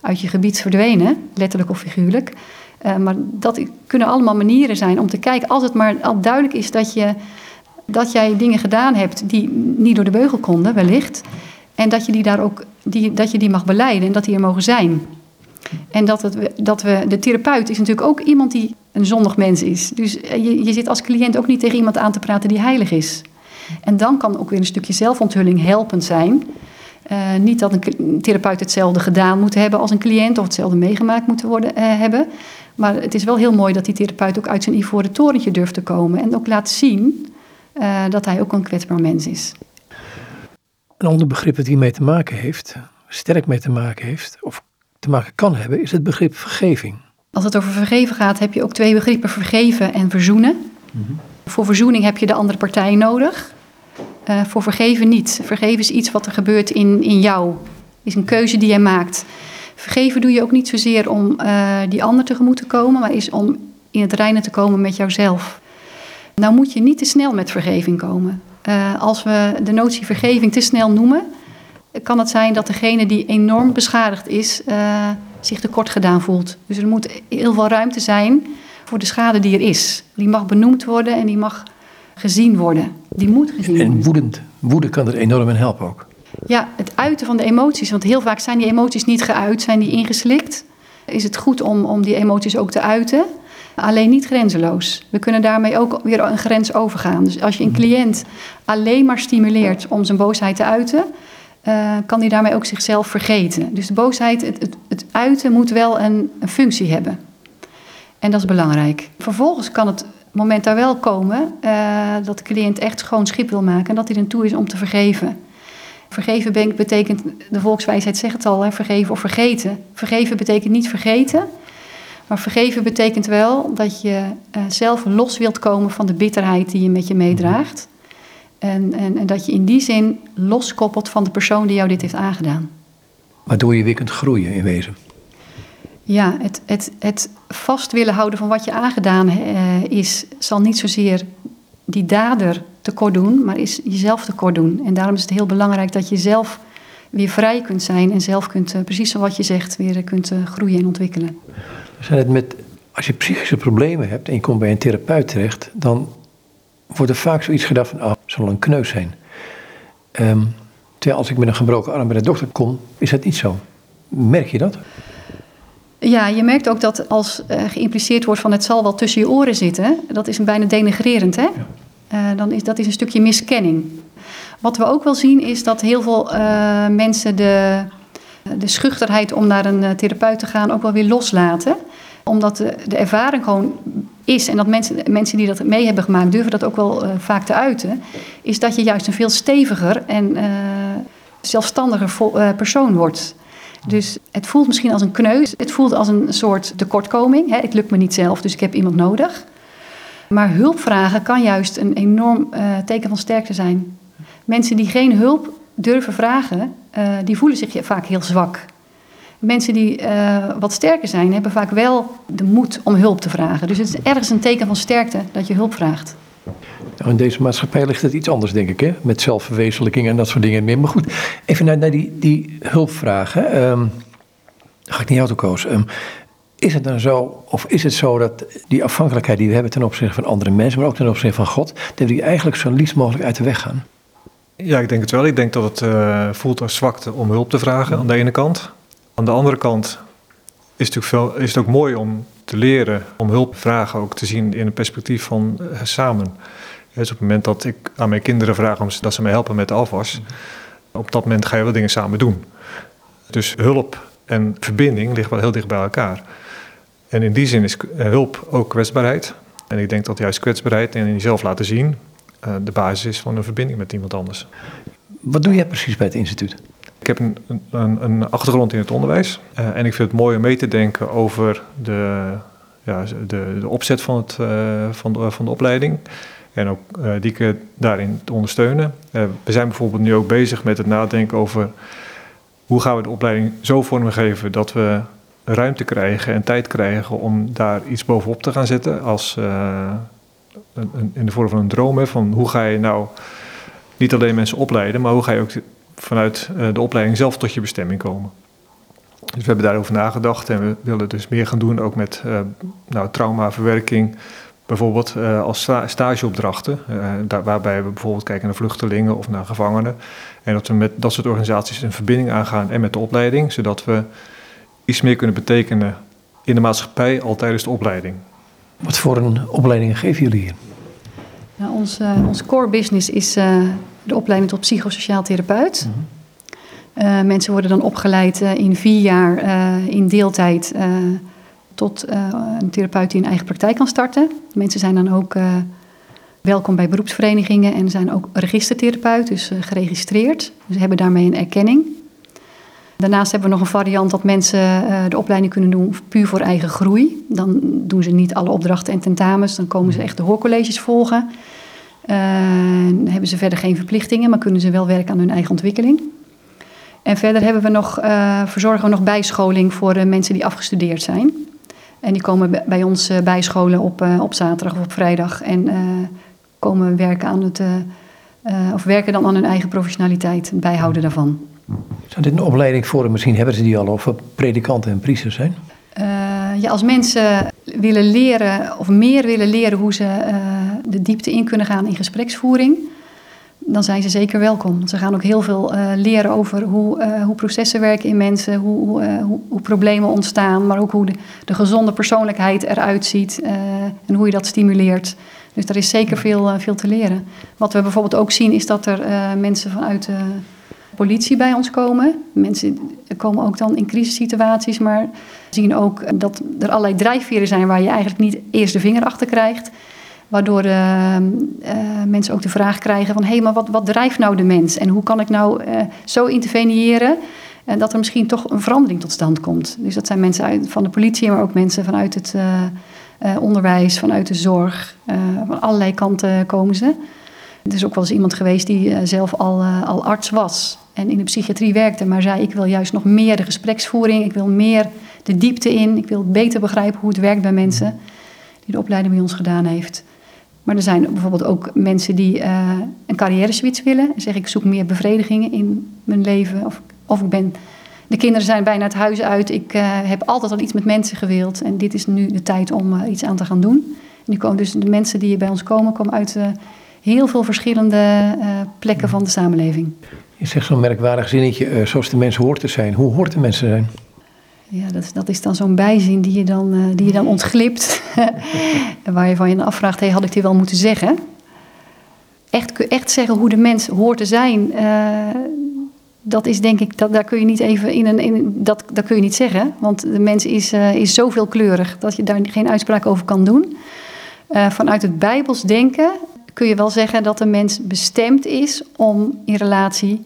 [0.00, 2.32] uit je gebied verdwenen, letterlijk of figuurlijk.
[2.86, 6.54] Uh, maar dat kunnen allemaal manieren zijn om te kijken, als het maar al duidelijk
[6.54, 7.14] is dat, je,
[7.84, 11.20] dat jij dingen gedaan hebt die niet door de beugel konden, wellicht.
[11.74, 14.34] En dat je die daar ook die, dat je die mag beleiden en dat die
[14.34, 15.06] er mogen zijn.
[15.90, 19.62] En dat, het, dat we, de therapeut is natuurlijk ook iemand die een zondig mens
[19.62, 19.88] is.
[19.88, 22.60] Dus eh, je, je zit als cliënt ook niet tegen iemand aan te praten die
[22.60, 23.22] heilig is.
[23.80, 26.42] En dan kan ook weer een stukje zelfonthulling helpend zijn.
[27.12, 31.26] Uh, niet dat een therapeut hetzelfde gedaan moet hebben als een cliënt of hetzelfde meegemaakt
[31.26, 32.26] moet worden, uh, hebben.
[32.74, 35.74] Maar het is wel heel mooi dat die therapeut ook uit zijn ivoren torentje durft
[35.74, 37.26] te komen en ook laat zien
[37.74, 39.52] uh, dat hij ook een kwetsbaar mens is.
[40.98, 42.76] Een ander begrip dat hiermee te maken heeft,
[43.08, 44.62] sterk mee te maken heeft, of
[44.98, 46.94] te maken kan hebben, is het begrip vergeving.
[47.32, 50.56] Als het over vergeven gaat, heb je ook twee begrippen: vergeven en verzoenen.
[50.92, 51.18] Mm -hmm.
[51.46, 53.52] Voor verzoening heb je de andere partij nodig.
[54.28, 55.40] Uh, voor vergeven niet.
[55.42, 57.54] Vergeven is iets wat er gebeurt in, in jou.
[58.02, 59.24] Is een keuze die jij maakt.
[59.74, 63.30] Vergeven doe je ook niet zozeer om uh, die ander tegemoet te komen, maar is
[63.30, 63.56] om
[63.90, 65.60] in het reinen te komen met jouzelf.
[66.34, 68.42] Nou moet je niet te snel met vergeving komen.
[68.68, 71.22] Uh, als we de notie vergeving te snel noemen,
[72.02, 74.62] kan het zijn dat degene die enorm beschadigd is,
[75.40, 76.56] zich tekort gedaan voelt.
[76.66, 78.46] Dus er moet heel veel ruimte zijn
[78.84, 80.02] voor de schade die er is.
[80.14, 81.62] Die mag benoemd worden en die mag
[82.20, 82.92] gezien worden.
[83.08, 83.94] Die moet gezien worden.
[83.94, 84.40] En woedend.
[84.58, 86.06] Woede kan er enorm in helpen ook.
[86.46, 87.90] Ja, het uiten van de emoties.
[87.90, 90.64] Want heel vaak zijn die emoties niet geuit, zijn die ingeslikt.
[91.06, 93.24] Is het goed om, om die emoties ook te uiten.
[93.74, 95.06] Alleen niet grenzeloos.
[95.10, 97.24] We kunnen daarmee ook weer een grens overgaan.
[97.24, 98.24] Dus als je een cliënt
[98.64, 101.04] alleen maar stimuleert om zijn boosheid te uiten,
[101.68, 103.74] uh, kan hij daarmee ook zichzelf vergeten.
[103.74, 107.18] Dus de boosheid, het, het, het uiten moet wel een, een, functie hebben.
[108.18, 109.10] En dat is belangrijk.
[109.18, 113.62] Vervolgens kan het moment daar wel komen uh, dat de cliënt echt schoon schip wil
[113.62, 115.38] maken en dat hij er toe is om te vergeven.
[116.08, 119.82] Vergeven betekent, de volkswijsheid zegt het al, hè, vergeven of vergeten.
[119.92, 121.44] Vergeven betekent niet vergeten,
[122.26, 124.22] maar vergeven betekent wel dat je
[124.56, 127.88] uh, zelf los wilt komen van de bitterheid die je met je meedraagt.
[128.58, 132.00] En, en, en, dat je in die zin loskoppelt van de persoon die jou dit
[132.00, 132.70] heeft aangedaan.
[133.44, 134.96] Waardoor je weer kunt groeien in wezen.
[136.10, 140.78] Ja, het, het, het vast willen houden van wat je aangedaan uh, is, zal niet
[140.78, 141.22] zozeer
[141.84, 144.82] die dader tekort doen, maar is jezelf tekort doen.
[144.86, 146.60] En daarom is het heel belangrijk dat je zelf
[147.10, 150.46] weer vrij kunt zijn en zelf kunt, uh, precies zoals je zegt, weer kunt uh,
[150.46, 151.38] groeien en ontwikkelen.
[152.00, 152.54] Zijn het met,
[152.92, 156.08] als je psychische problemen hebt en je komt bij een therapeut terecht, dan
[156.86, 159.14] wordt er vaak zoiets gedacht van, ah, zal een kneus zijn.
[160.20, 160.54] Um,
[160.98, 163.56] terwijl als ik met een gebroken arm bij de dokter kom, is dat niet zo.
[164.08, 164.78] Merk je dat?
[166.00, 169.30] Ja, je merkt ook dat als uh, geïmpliceerd wordt van het zal wel tussen je
[169.30, 171.36] oren zitten, dat is een bijna denigrerend.
[171.36, 171.42] Hè?
[171.42, 171.50] Ja.
[172.14, 173.84] Uh, dan is, dat is een stukje miskenning.
[174.60, 177.82] Wat we ook wel zien is dat heel veel uh, mensen de,
[178.58, 181.76] de schuchterheid om naar een therapeut te gaan ook wel weer loslaten.
[182.24, 183.72] Omdat de, de ervaring gewoon
[184.24, 187.44] is, en dat mensen, mensen die dat mee hebben gemaakt durven dat ook wel vaak
[187.44, 188.02] te uiten,
[188.42, 190.36] is dat je juist een veel steviger en
[191.40, 192.10] zelfstandiger
[192.56, 193.34] persoon wordt.
[193.86, 195.54] Dus het voelt misschien als een kneus.
[195.56, 197.50] Het voelt als een soort tekortkoming.
[197.50, 197.58] Hè.
[197.58, 199.44] Het lukt me niet zelf, dus ik heb iemand nodig.
[200.28, 203.98] Maar hulp vragen kan juist een enorm uh, teken van sterkte zijn.
[204.44, 208.64] Mensen die geen hulp durven vragen, uh, die voelen zich vaak heel zwak.
[209.38, 213.68] Mensen die uh, wat sterker zijn, hebben vaak wel de moed om hulp te vragen.
[213.68, 216.16] Dus het is ergens een teken van sterkte dat je hulp vraagt.
[217.00, 218.94] Nou, in deze maatschappij ligt het iets anders, denk ik, hè?
[219.02, 220.78] met zelfverwezenlijking en dat soort dingen meer.
[220.78, 221.12] Maar goed,
[221.44, 223.62] even naar, naar die, die hulpvragen.
[223.62, 223.90] Um,
[224.84, 225.64] ga ik niet jou Koos.
[225.64, 225.86] Um,
[226.58, 229.82] is het dan zo, of is het zo dat die afhankelijkheid die we hebben ten
[229.82, 232.94] opzichte van andere mensen, maar ook ten opzichte van God, dat die eigenlijk zo liefst
[232.94, 233.84] mogelijk uit de weg gaan?
[234.56, 235.26] Ja, ik denk het wel.
[235.26, 238.30] Ik denk dat het uh, voelt als zwakte om hulp te vragen aan de ene
[238.30, 238.70] kant.
[239.14, 239.98] Aan de andere kant
[240.76, 244.26] is het, veel, is het ook mooi om te leren om hulp vragen ook te
[244.26, 246.26] zien in een perspectief van uh, samen.
[246.92, 249.54] Dus op het moment dat ik aan mijn kinderen vraag om, dat ze mij helpen
[249.54, 250.20] met de afwas,
[250.90, 252.44] op dat moment ga je wel dingen samen doen.
[253.30, 256.22] Dus hulp en verbinding liggen wel heel dicht bij elkaar.
[257.08, 259.34] En in die zin is hulp ook kwetsbaarheid.
[259.68, 261.96] En ik denk dat juist kwetsbaarheid en jezelf laten zien
[262.46, 264.46] uh, de basis is van een verbinding met iemand anders.
[265.20, 266.54] Wat doe jij precies bij het instituut?
[266.98, 267.36] Ik heb een,
[267.70, 269.40] een, een achtergrond in het onderwijs.
[269.58, 272.32] Uh, en ik vind het mooi om mee te denken over de,
[272.82, 274.32] ja, de, de opzet van, het,
[274.96, 275.98] van, de, van de opleiding.
[276.60, 277.34] En ook uh, die
[277.74, 278.94] daarin te ondersteunen.
[279.10, 281.70] we zijn bijvoorbeeld nu ook bezig met het nadenken over
[282.66, 285.00] hoe gaan we de opleiding zo vormgeven dat we
[285.44, 289.02] ruimte krijgen en tijd krijgen om daar iets bovenop te gaan zetten.
[289.02, 289.36] Als
[290.74, 291.98] een, in de vorm van een droom.
[291.98, 293.06] Hè, van hoe ga je nou
[293.96, 295.50] niet alleen mensen opleiden, maar hoe ga je ook
[295.96, 298.30] vanuit de opleiding zelf tot je bestemming komen.
[299.20, 302.22] Dus we hebben daarover nagedacht en we willen dus meer gaan doen ook met
[302.88, 304.16] nou, traumaverwerking.
[304.70, 306.78] Bijvoorbeeld uh, als sta stageopdrachten,
[307.26, 309.96] daar, waarbij we bijvoorbeeld kijken naar vluchtelingen of naar gevangenen.
[310.42, 313.84] En dat we met dat soort organisaties een verbinding aangaan en met de opleiding, zodat
[313.84, 314.02] we
[314.84, 315.96] iets meer kunnen betekenen
[316.44, 318.14] in de maatschappij al tijdens de opleiding.
[318.76, 320.54] Wat voor een opleidingen geven jullie hier?
[321.56, 323.62] Nou, ons, uh, ons core business is uh,
[324.02, 325.86] de opleiding tot psychosociaal therapeut.
[325.86, 327.06] Mm -hmm.
[327.06, 329.42] uh, mensen worden dan opgeleid in vier jaar
[329.88, 330.74] in deeltijd
[331.74, 332.04] tot
[332.60, 334.30] een therapeut die een eigen praktijk kan starten.
[334.54, 335.34] Mensen zijn dan ook
[336.40, 340.52] welkom bij beroepsverenigingen en zijn ook registertherapeut, dus geregistreerd.
[340.66, 341.86] Dus hebben daarmee een erkenning.
[342.96, 346.68] Daarnaast hebben we nog een variant dat mensen de opleiding kunnen doen puur voor eigen
[346.68, 347.26] groei.
[347.28, 351.30] Dan doen ze niet alle opdrachten en tentamens, dan komen ze echt de hoorcolleges volgen.
[352.06, 352.16] Uh,
[353.04, 356.00] hebben ze verder geen verplichtingen, maar kunnen ze wel werken aan hun eigen ontwikkeling.
[357.02, 357.98] En verder hebben we nog,
[358.44, 361.32] verzorgen we nog bijscholing voor mensen die afgestudeerd zijn.
[362.00, 365.68] En die komen bij ons bijscholen op, op zaterdag of op vrijdag en
[366.58, 367.60] komen werken aan het,
[368.74, 371.38] of werken dan aan hun eigen professionaliteit, bijhouden daarvan.
[372.06, 375.54] Zijn dit een opleiding voor, misschien hebben ze die al, of predikanten en priesters zijn?
[376.60, 380.34] Ja, als mensen willen leren, of meer willen leren hoe ze
[380.88, 382.76] de diepte in kunnen gaan in gespreksvoering,
[383.72, 384.86] dan zijn ze zeker welkom.
[384.86, 389.04] Ze gaan ook heel veel uh, leren over hoe, hoe, processen werken in mensen, hoe,
[389.22, 391.12] hoe, hoe, problemen ontstaan, maar ook hoe de,
[391.44, 393.40] de gezonde persoonlijkheid eruit ziet
[394.06, 395.16] en hoe je dat stimuleert.
[395.52, 397.24] Dus er is zeker veel, veel te leren.
[397.56, 399.00] Wat we bijvoorbeeld ook zien is dat er
[399.38, 400.08] mensen vanuit
[400.94, 402.22] politie bij ons komen.
[402.32, 402.78] Mensen
[403.16, 405.08] komen ook dan in crisissituaties, maar
[405.50, 409.26] zien ook dat er allerlei drijfveren zijn waar je eigenlijk niet eerst de vinger achter
[409.26, 409.70] krijgt.
[410.30, 411.16] Waardoor uh,
[412.06, 413.22] mensen ook de vraag krijgen van...
[413.22, 414.78] hé, hey, maar wat, wat drijft nou de mens?
[414.78, 417.16] En hoe kan ik nou uh, zo interveneren...
[417.64, 419.76] en dat er misschien toch een verandering tot stand komt.
[419.78, 422.34] Dus dat zijn mensen van de politie, maar ook mensen vanuit het
[423.40, 423.98] onderwijs...
[423.98, 424.96] vanuit de zorg.
[425.46, 426.94] van allerlei kanten komen ze.
[427.62, 431.16] Er is ook wel eens iemand geweest die zelf al, al arts was en in
[431.16, 434.86] de psychiatrie werkte, maar zei ik wil juist nog meer de gespreksvoering, ik wil meer
[435.22, 435.96] de diepte in.
[435.96, 437.98] Ik wil beter begrijpen hoe het werkt bij mensen
[438.64, 440.04] die de opleiding bij ons gedaan heeft.
[440.62, 444.12] Maar er zijn bijvoorbeeld ook mensen die uh, een carrière switch willen.
[444.14, 446.66] En zeggen ik zoek meer bevredigingen in mijn leven.
[446.66, 447.54] Of, of ik ben,
[448.06, 449.50] de kinderen zijn bijna het huis uit.
[449.50, 451.62] Ik uh, heb altijd al iets met mensen gewild.
[451.62, 453.96] En dit is nu de tijd om uh, iets aan te gaan doen.
[454.26, 456.36] En komen dus de mensen die bij ons komen, komen uit
[457.00, 458.34] heel veel verschillende
[458.78, 459.92] plekken van de samenleving.
[460.36, 462.94] Je zegt zo'n merkwaardig zinnetje, zoals de mensen hoort te zijn.
[462.94, 463.86] Hoe hoort de mensen zijn?
[464.72, 468.02] Ja, dat, dat is dan zo'n bijzin die je dan, uh, die je dan ontglipt.
[469.12, 471.18] waar je van je afvraagt, hey, had ik dit wel moeten zeggen?
[472.50, 475.28] Echt, echt zeggen hoe de mens hoort te zijn, uh,
[476.22, 479.04] dat is denk ik, dat, daar kun je niet even in een, in, dat, dat
[479.04, 479.74] kun je niet zeggen.
[479.78, 483.44] Want de mens is, uh, is zo veelkleurig dat je daar geen uitspraak over kan
[483.44, 483.76] doen.
[484.50, 486.10] vanuit het Bijbels denken
[486.52, 490.24] kun je wel zeggen dat de mens bestemd is om in relatie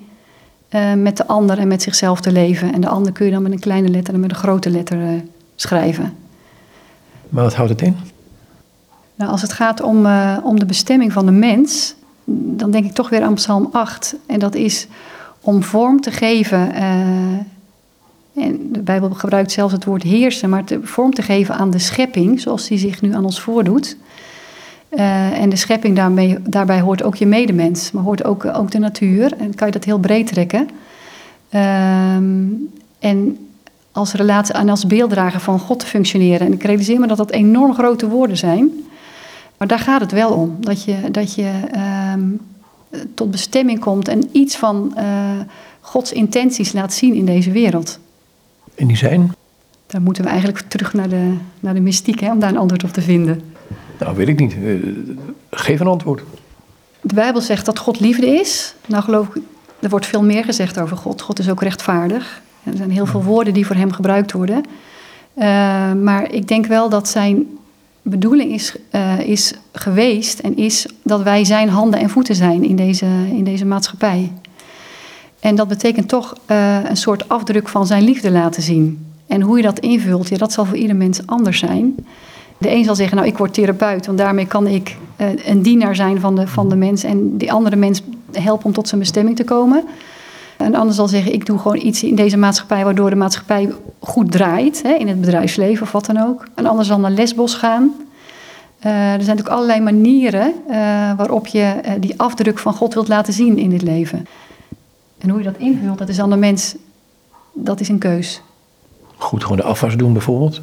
[0.70, 2.72] uh, met de ander en met zichzelf te leven.
[2.72, 4.98] En de ander kun je dan met een kleine letter en met een grote letter
[4.98, 5.20] uh,
[5.56, 6.16] schrijven.
[7.28, 7.96] Maar wat houdt het in?
[9.14, 11.94] Nou, als het gaat om, uh, om de bestemming van de mens,
[12.24, 14.16] dan denk ik toch weer aan Psalm 8.
[14.26, 14.86] En dat is
[15.40, 16.74] om vorm te geven.
[18.34, 21.78] en de Bijbel gebruikt zelfs het woord heersen, maar te, vorm te geven aan de
[21.78, 23.96] schepping, zoals die zich nu aan ons voordoet.
[24.96, 28.78] Uh, en de schepping daarmee, daarbij hoort ook je medemens, maar hoort ook, ook de
[28.78, 29.32] natuur.
[29.38, 30.68] En kan je dat heel breed trekken.
[31.54, 33.38] Um, en
[33.92, 36.46] als relatie en als beelddrager van God te functioneren.
[36.46, 38.70] En ik realiseer me dat dat enorm grote woorden zijn.
[39.58, 40.56] Maar daar gaat het wel om.
[40.60, 41.50] Dat je, dat je
[42.14, 42.40] um,
[43.14, 45.02] tot bestemming komt en iets van uh,
[45.80, 47.98] Gods intenties laat zien in deze wereld.
[48.74, 49.32] En die zijn?
[49.86, 52.84] Daar moeten we eigenlijk terug naar de, naar de mystiek hè, om daar een antwoord
[52.84, 53.42] op te vinden.
[53.98, 54.56] Nou, weet ik niet.
[54.56, 54.84] Uh,
[55.50, 56.22] geef een antwoord.
[57.00, 58.74] De Bijbel zegt dat God liefde is.
[58.86, 59.42] Nou geloof ik,
[59.80, 61.22] er wordt veel meer gezegd over God.
[61.22, 62.42] God is ook rechtvaardig.
[62.62, 64.64] Er zijn heel veel woorden die voor hem gebruikt worden.
[65.36, 67.46] Uh, maar ik denk wel dat zijn
[68.02, 72.76] bedoeling is, uh, is geweest en is dat wij zijn handen en voeten zijn in
[72.76, 74.32] deze, in deze maatschappij.
[75.40, 79.12] En dat betekent toch uh, een soort afdruk van zijn liefde laten zien.
[79.26, 81.94] En hoe je dat invult, ja, dat zal voor ieder mens anders zijn.
[82.58, 85.96] De een zal zeggen, nou ik word therapeut, want daarmee kan ik uh, een dienaar
[85.96, 88.02] zijn van de, van de mens en die andere mens
[88.32, 89.84] helpen om tot zijn bestemming te komen.
[90.56, 94.32] Een ander zal zeggen, ik doe gewoon iets in deze maatschappij waardoor de maatschappij goed
[94.32, 96.46] draait, hè, in het bedrijfsleven of wat dan ook.
[96.54, 97.92] Een ander zal naar lesbos gaan.
[98.86, 100.74] Uh, er zijn natuurlijk allerlei manieren uh,
[101.16, 104.26] waarop je uh, die afdruk van God wilt laten zien in dit leven.
[105.18, 106.76] En hoe je dat invult, dat is aan de mens,
[107.52, 108.42] dat is een keus.
[109.16, 110.60] Goed, gewoon de afwas doen bijvoorbeeld.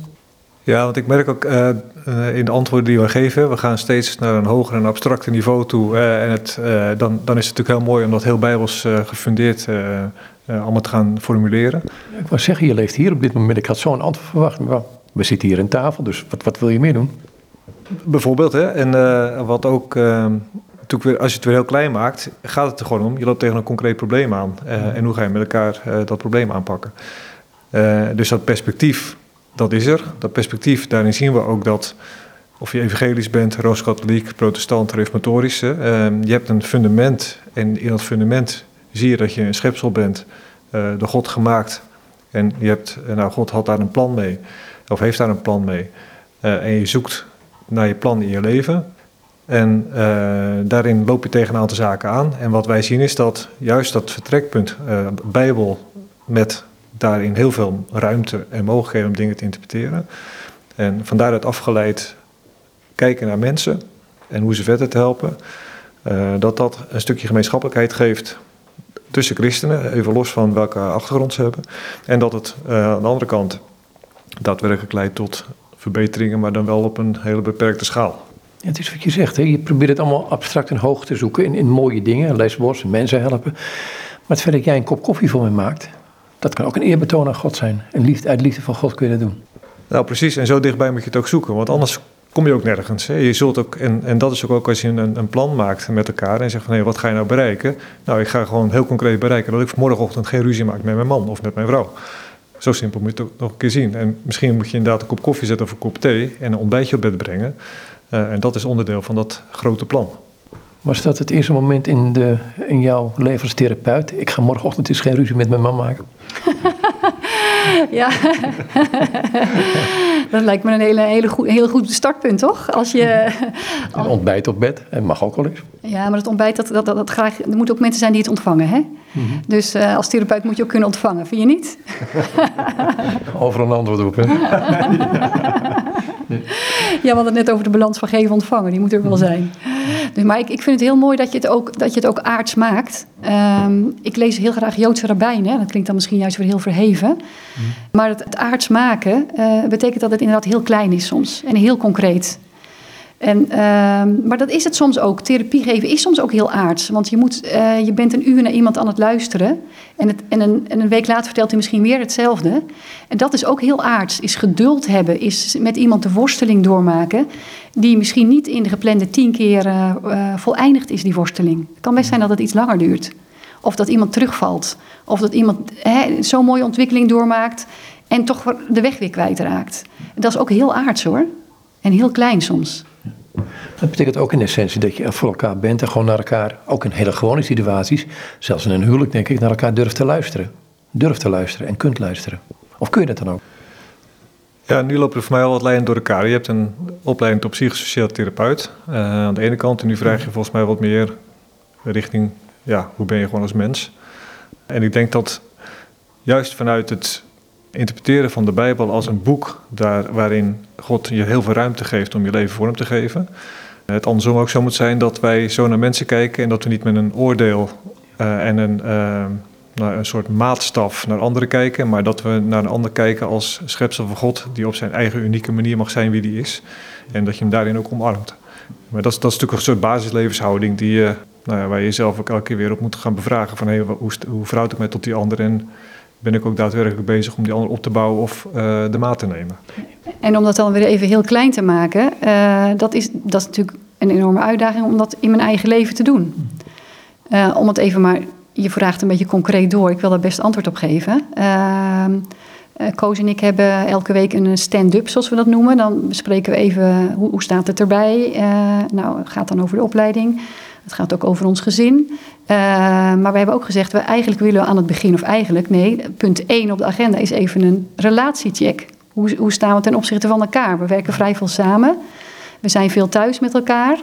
[0.64, 1.70] Ja, want ik merk ook uh,
[2.38, 5.66] in de antwoorden die we geven, we gaan steeds naar een hoger en abstracter niveau
[5.66, 5.95] toe.
[5.95, 6.59] Uh, en het,
[6.97, 9.68] dan, dan is het natuurlijk heel mooi om dat heel bijbels gefundeerd
[10.45, 11.82] allemaal te gaan formuleren.
[12.20, 13.57] Ik wou zeggen, je leeft hier op dit moment.
[13.57, 14.59] Ik had zo'n antwoord verwacht.
[14.59, 14.82] Maar
[15.14, 17.12] we zitten hier aan tafel, dus wat, wat wil je meer doen?
[18.03, 18.68] Bijvoorbeeld, hè.
[18.68, 18.91] En
[19.45, 23.03] wat ook, natuurlijk weer, als je het weer heel klein maakt, gaat het er gewoon
[23.03, 23.18] om.
[23.18, 24.57] Je loopt tegen een concreet probleem aan.
[24.66, 26.91] En hoe ga je met elkaar dat probleem aanpakken?
[28.16, 29.16] dus dat perspectief
[29.56, 30.04] dat is er.
[30.18, 31.95] Dat perspectief, daarin zien we ook dat,
[32.58, 35.74] of je evangelisch bent, rooms-katholiek, protestant, reformatorisch, uh,
[36.22, 40.26] je hebt een fundament en in dat fundament zie je dat je een schepsel bent,
[40.72, 41.82] uh, door God gemaakt.
[42.32, 44.39] En je hebt, nou, God had daar een plan mee,
[44.88, 45.89] of heeft daar een plan mee.
[46.41, 47.26] Uh, en je zoekt
[47.68, 48.93] naar je plan in je leven.
[49.45, 49.95] En uh,
[50.64, 52.34] daarin loop je tegen een aantal zaken aan.
[52.39, 54.76] En wat wij zien is dat juist dat vertrekpunt,
[55.24, 55.91] Bijbel
[56.26, 56.64] met
[57.02, 60.08] daarin heel veel ruimte en mogelijkheden om dingen te interpreteren.
[60.76, 62.16] En van daaruit afgeleid
[62.95, 63.82] kijken naar mensen
[64.28, 65.38] en hoe ze verder te helpen.
[66.08, 68.38] Uh, dat dat een stukje gemeenschappelijkheid geeft
[69.12, 71.62] tussen christenen, even los van welke achtergrond ze hebben.
[72.06, 73.60] En dat het uh, aan de andere kant
[74.41, 75.45] daadwerkelijk leidt tot
[75.76, 78.26] verbeteringen, maar dan wel op een hele beperkte schaal.
[78.62, 79.43] Het is wat je zegt, hè?
[79.43, 83.22] je probeert het allemaal abstract en hoog te zoeken in, in mooie dingen, lesbos, mensen
[83.22, 83.52] helpen.
[83.52, 85.89] Maar het feit dat jij een kop koffie voor me maakt,
[86.42, 87.82] dat kan ook een eerbetoon aan God zijn.
[87.92, 89.42] En liefde, uit liefde van God kun je dat doen.
[89.88, 90.36] Nou, precies.
[90.36, 91.56] En zo dichtbij moet je het ook zoeken.
[91.56, 92.00] Want anders
[92.32, 93.08] kom je ook nergens.
[93.08, 93.16] Hè.
[93.16, 95.89] Je zult ook, en, en dat is ook, ook als je een, een plan maakt
[95.89, 97.76] met elkaar en zegt van hé, wat ga je nou bereiken?
[98.04, 101.08] Nou, ik ga gewoon heel concreet bereiken dat ik morgenochtend geen ruzie maak met mijn
[101.08, 101.92] man of met mijn vrouw.
[102.58, 103.96] Zo simpel moet je het ook nog een keer zien.
[103.96, 106.60] En misschien moet je inderdaad een kop koffie zetten of een kop thee en een
[106.60, 107.56] ontbijtje op bed brengen.
[108.10, 110.10] Uh, en dat is onderdeel van dat grote plan.
[110.82, 112.38] Was dat het eerste moment in, de,
[112.68, 114.14] in jouw leven als therapeut?
[114.16, 116.06] Ik ga morgenochtend eens geen ruzie met mijn man maken.
[118.01, 118.09] ja,
[120.32, 122.71] dat lijkt me een hele, hele goed, heel goed startpunt, toch?
[122.71, 123.32] Als je,
[123.91, 125.59] Een ontbijt op bed, en mag ook wel eens.
[125.82, 128.21] ja, maar het ontbijt, dat, dat, dat, dat graag, er moeten ook mensen zijn die
[128.21, 128.86] het ontvangen, hè?
[129.47, 131.77] Dus eh, als therapeut moet je ook kunnen ontvangen, vind je niet?
[133.39, 134.23] Overal een antwoord op, hè?
[137.03, 138.71] Ja, we hadden het net over de balans van geven ontvangen.
[138.71, 139.51] Die moet er wel zijn.
[140.13, 142.09] Dus, maar ik, ik vind het heel mooi dat je het ook, dat je het
[142.09, 143.05] ook aards maakt.
[143.21, 145.59] Ehm, ik lees heel graag Joodse rabbijnen.
[145.59, 147.17] Dat klinkt dan misschien juist weer heel verheven.
[147.91, 151.43] Maar het, het aards maken eh, betekent dat het inderdaad heel klein is soms.
[151.45, 152.39] En heel concreet.
[153.22, 155.22] En, ehm, maar dat is het soms ook.
[155.22, 156.89] Therapie geven is soms ook heel aards.
[156.89, 159.61] Want je, moet, eh, je bent een uur naar iemand aan het luisteren.
[159.95, 162.63] En, het, en, een, en een week later vertelt hij misschien weer hetzelfde.
[163.07, 164.19] En dat is ook heel aards.
[164.19, 165.19] Is geduld hebben.
[165.19, 167.28] Is met iemand de worsteling doormaken.
[167.74, 169.93] Die misschien niet in de geplande tien keer eh,
[170.36, 171.59] voleindigd is, die worsteling.
[171.59, 173.11] Het kan best zijn dat het iets langer duurt.
[173.61, 174.78] Of dat iemand terugvalt.
[175.05, 175.72] Of dat iemand
[176.19, 177.65] zo'n mooie ontwikkeling doormaakt.
[178.07, 179.82] En toch de weg weer kwijtraakt.
[180.15, 181.26] Dat is ook heel aards hoor.
[181.82, 182.84] En heel klein soms.
[183.79, 186.57] Dat betekent ook in essentie dat je er voor elkaar bent en gewoon naar elkaar,
[186.65, 188.05] ook in hele gewone situaties,
[188.39, 190.51] zelfs in een huwelijk denk ik, naar elkaar durft te luisteren.
[190.91, 192.39] Durft te luisteren en kunt luisteren.
[192.77, 193.41] Of kun je dat dan ook?
[194.65, 196.25] Ja, nu lopen er voor mij al wat lijnen door elkaar.
[196.25, 199.82] Je hebt een opleiding tot psychosociaal therapeut eh, aan de ene kant.
[199.82, 201.13] En nu vraag je volgens mij wat meer
[201.84, 202.32] richting,
[202.63, 203.91] ja, hoe ben je gewoon als mens?
[204.65, 205.41] En ik denk dat
[206.21, 207.23] juist vanuit het
[207.72, 212.15] interpreteren van de Bijbel als een boek daar, waarin God je heel veel ruimte geeft
[212.15, 213.28] om je leven vorm te geven.
[213.86, 216.69] Het andersom ook zo moet zijn dat wij zo naar mensen kijken en dat we
[216.69, 217.69] niet met een oordeel
[218.15, 219.26] eh, en een, eh,
[219.74, 223.61] nou, een soort maatstaf naar anderen kijken, maar dat we naar een ander kijken als
[223.65, 226.61] schepsel van God, die op zijn eigen unieke manier mag zijn wie die is.
[227.11, 228.36] En dat je hem daarin ook omarmt.
[228.89, 231.13] Maar dat is, dat is natuurlijk een soort basislevenshouding die, je,
[231.43, 233.57] nou ja, waar je jezelf ook elke keer weer op moet gaan bevragen.
[233.57, 235.69] Van hoe, hoe verhoud ik mij tot die ander en
[236.22, 239.19] ben ik ook daadwerkelijk bezig om die ander op te bouwen of eh, de maat
[239.19, 239.55] te nemen.
[240.19, 243.47] En om dat dan weer even heel klein te maken, eh, dat, is, dat is
[243.47, 246.49] natuurlijk een enorme uitdaging om dat in mijn eigen leven te doen.
[247.30, 248.19] Eh, om het even maar,
[248.51, 251.26] je vraagt een beetje concreet door, ik wil daar best antwoord op geven.
[251.34, 252.11] Ehm,
[252.74, 255.78] eh, Koos en ik hebben elke week een stand-up, zoals we dat noemen.
[255.78, 258.32] Dan bespreken we even hoe, hoe staat het erbij.
[258.93, 260.41] Nou, het gaat dan over de opleiding.
[260.84, 262.19] Het gaat ook over ons gezin.
[262.45, 262.57] Eh,
[263.15, 266.45] maar we hebben ook gezegd, we eigenlijk willen aan het begin, of eigenlijk, nee, punt
[266.45, 268.86] 1 op de agenda is even een relatiecheck.
[269.13, 270.79] Hoe, hoe staan we ten opzichte van elkaar?
[270.79, 271.97] We werken vrij veel samen.
[272.59, 273.99] We zijn veel thuis met elkaar.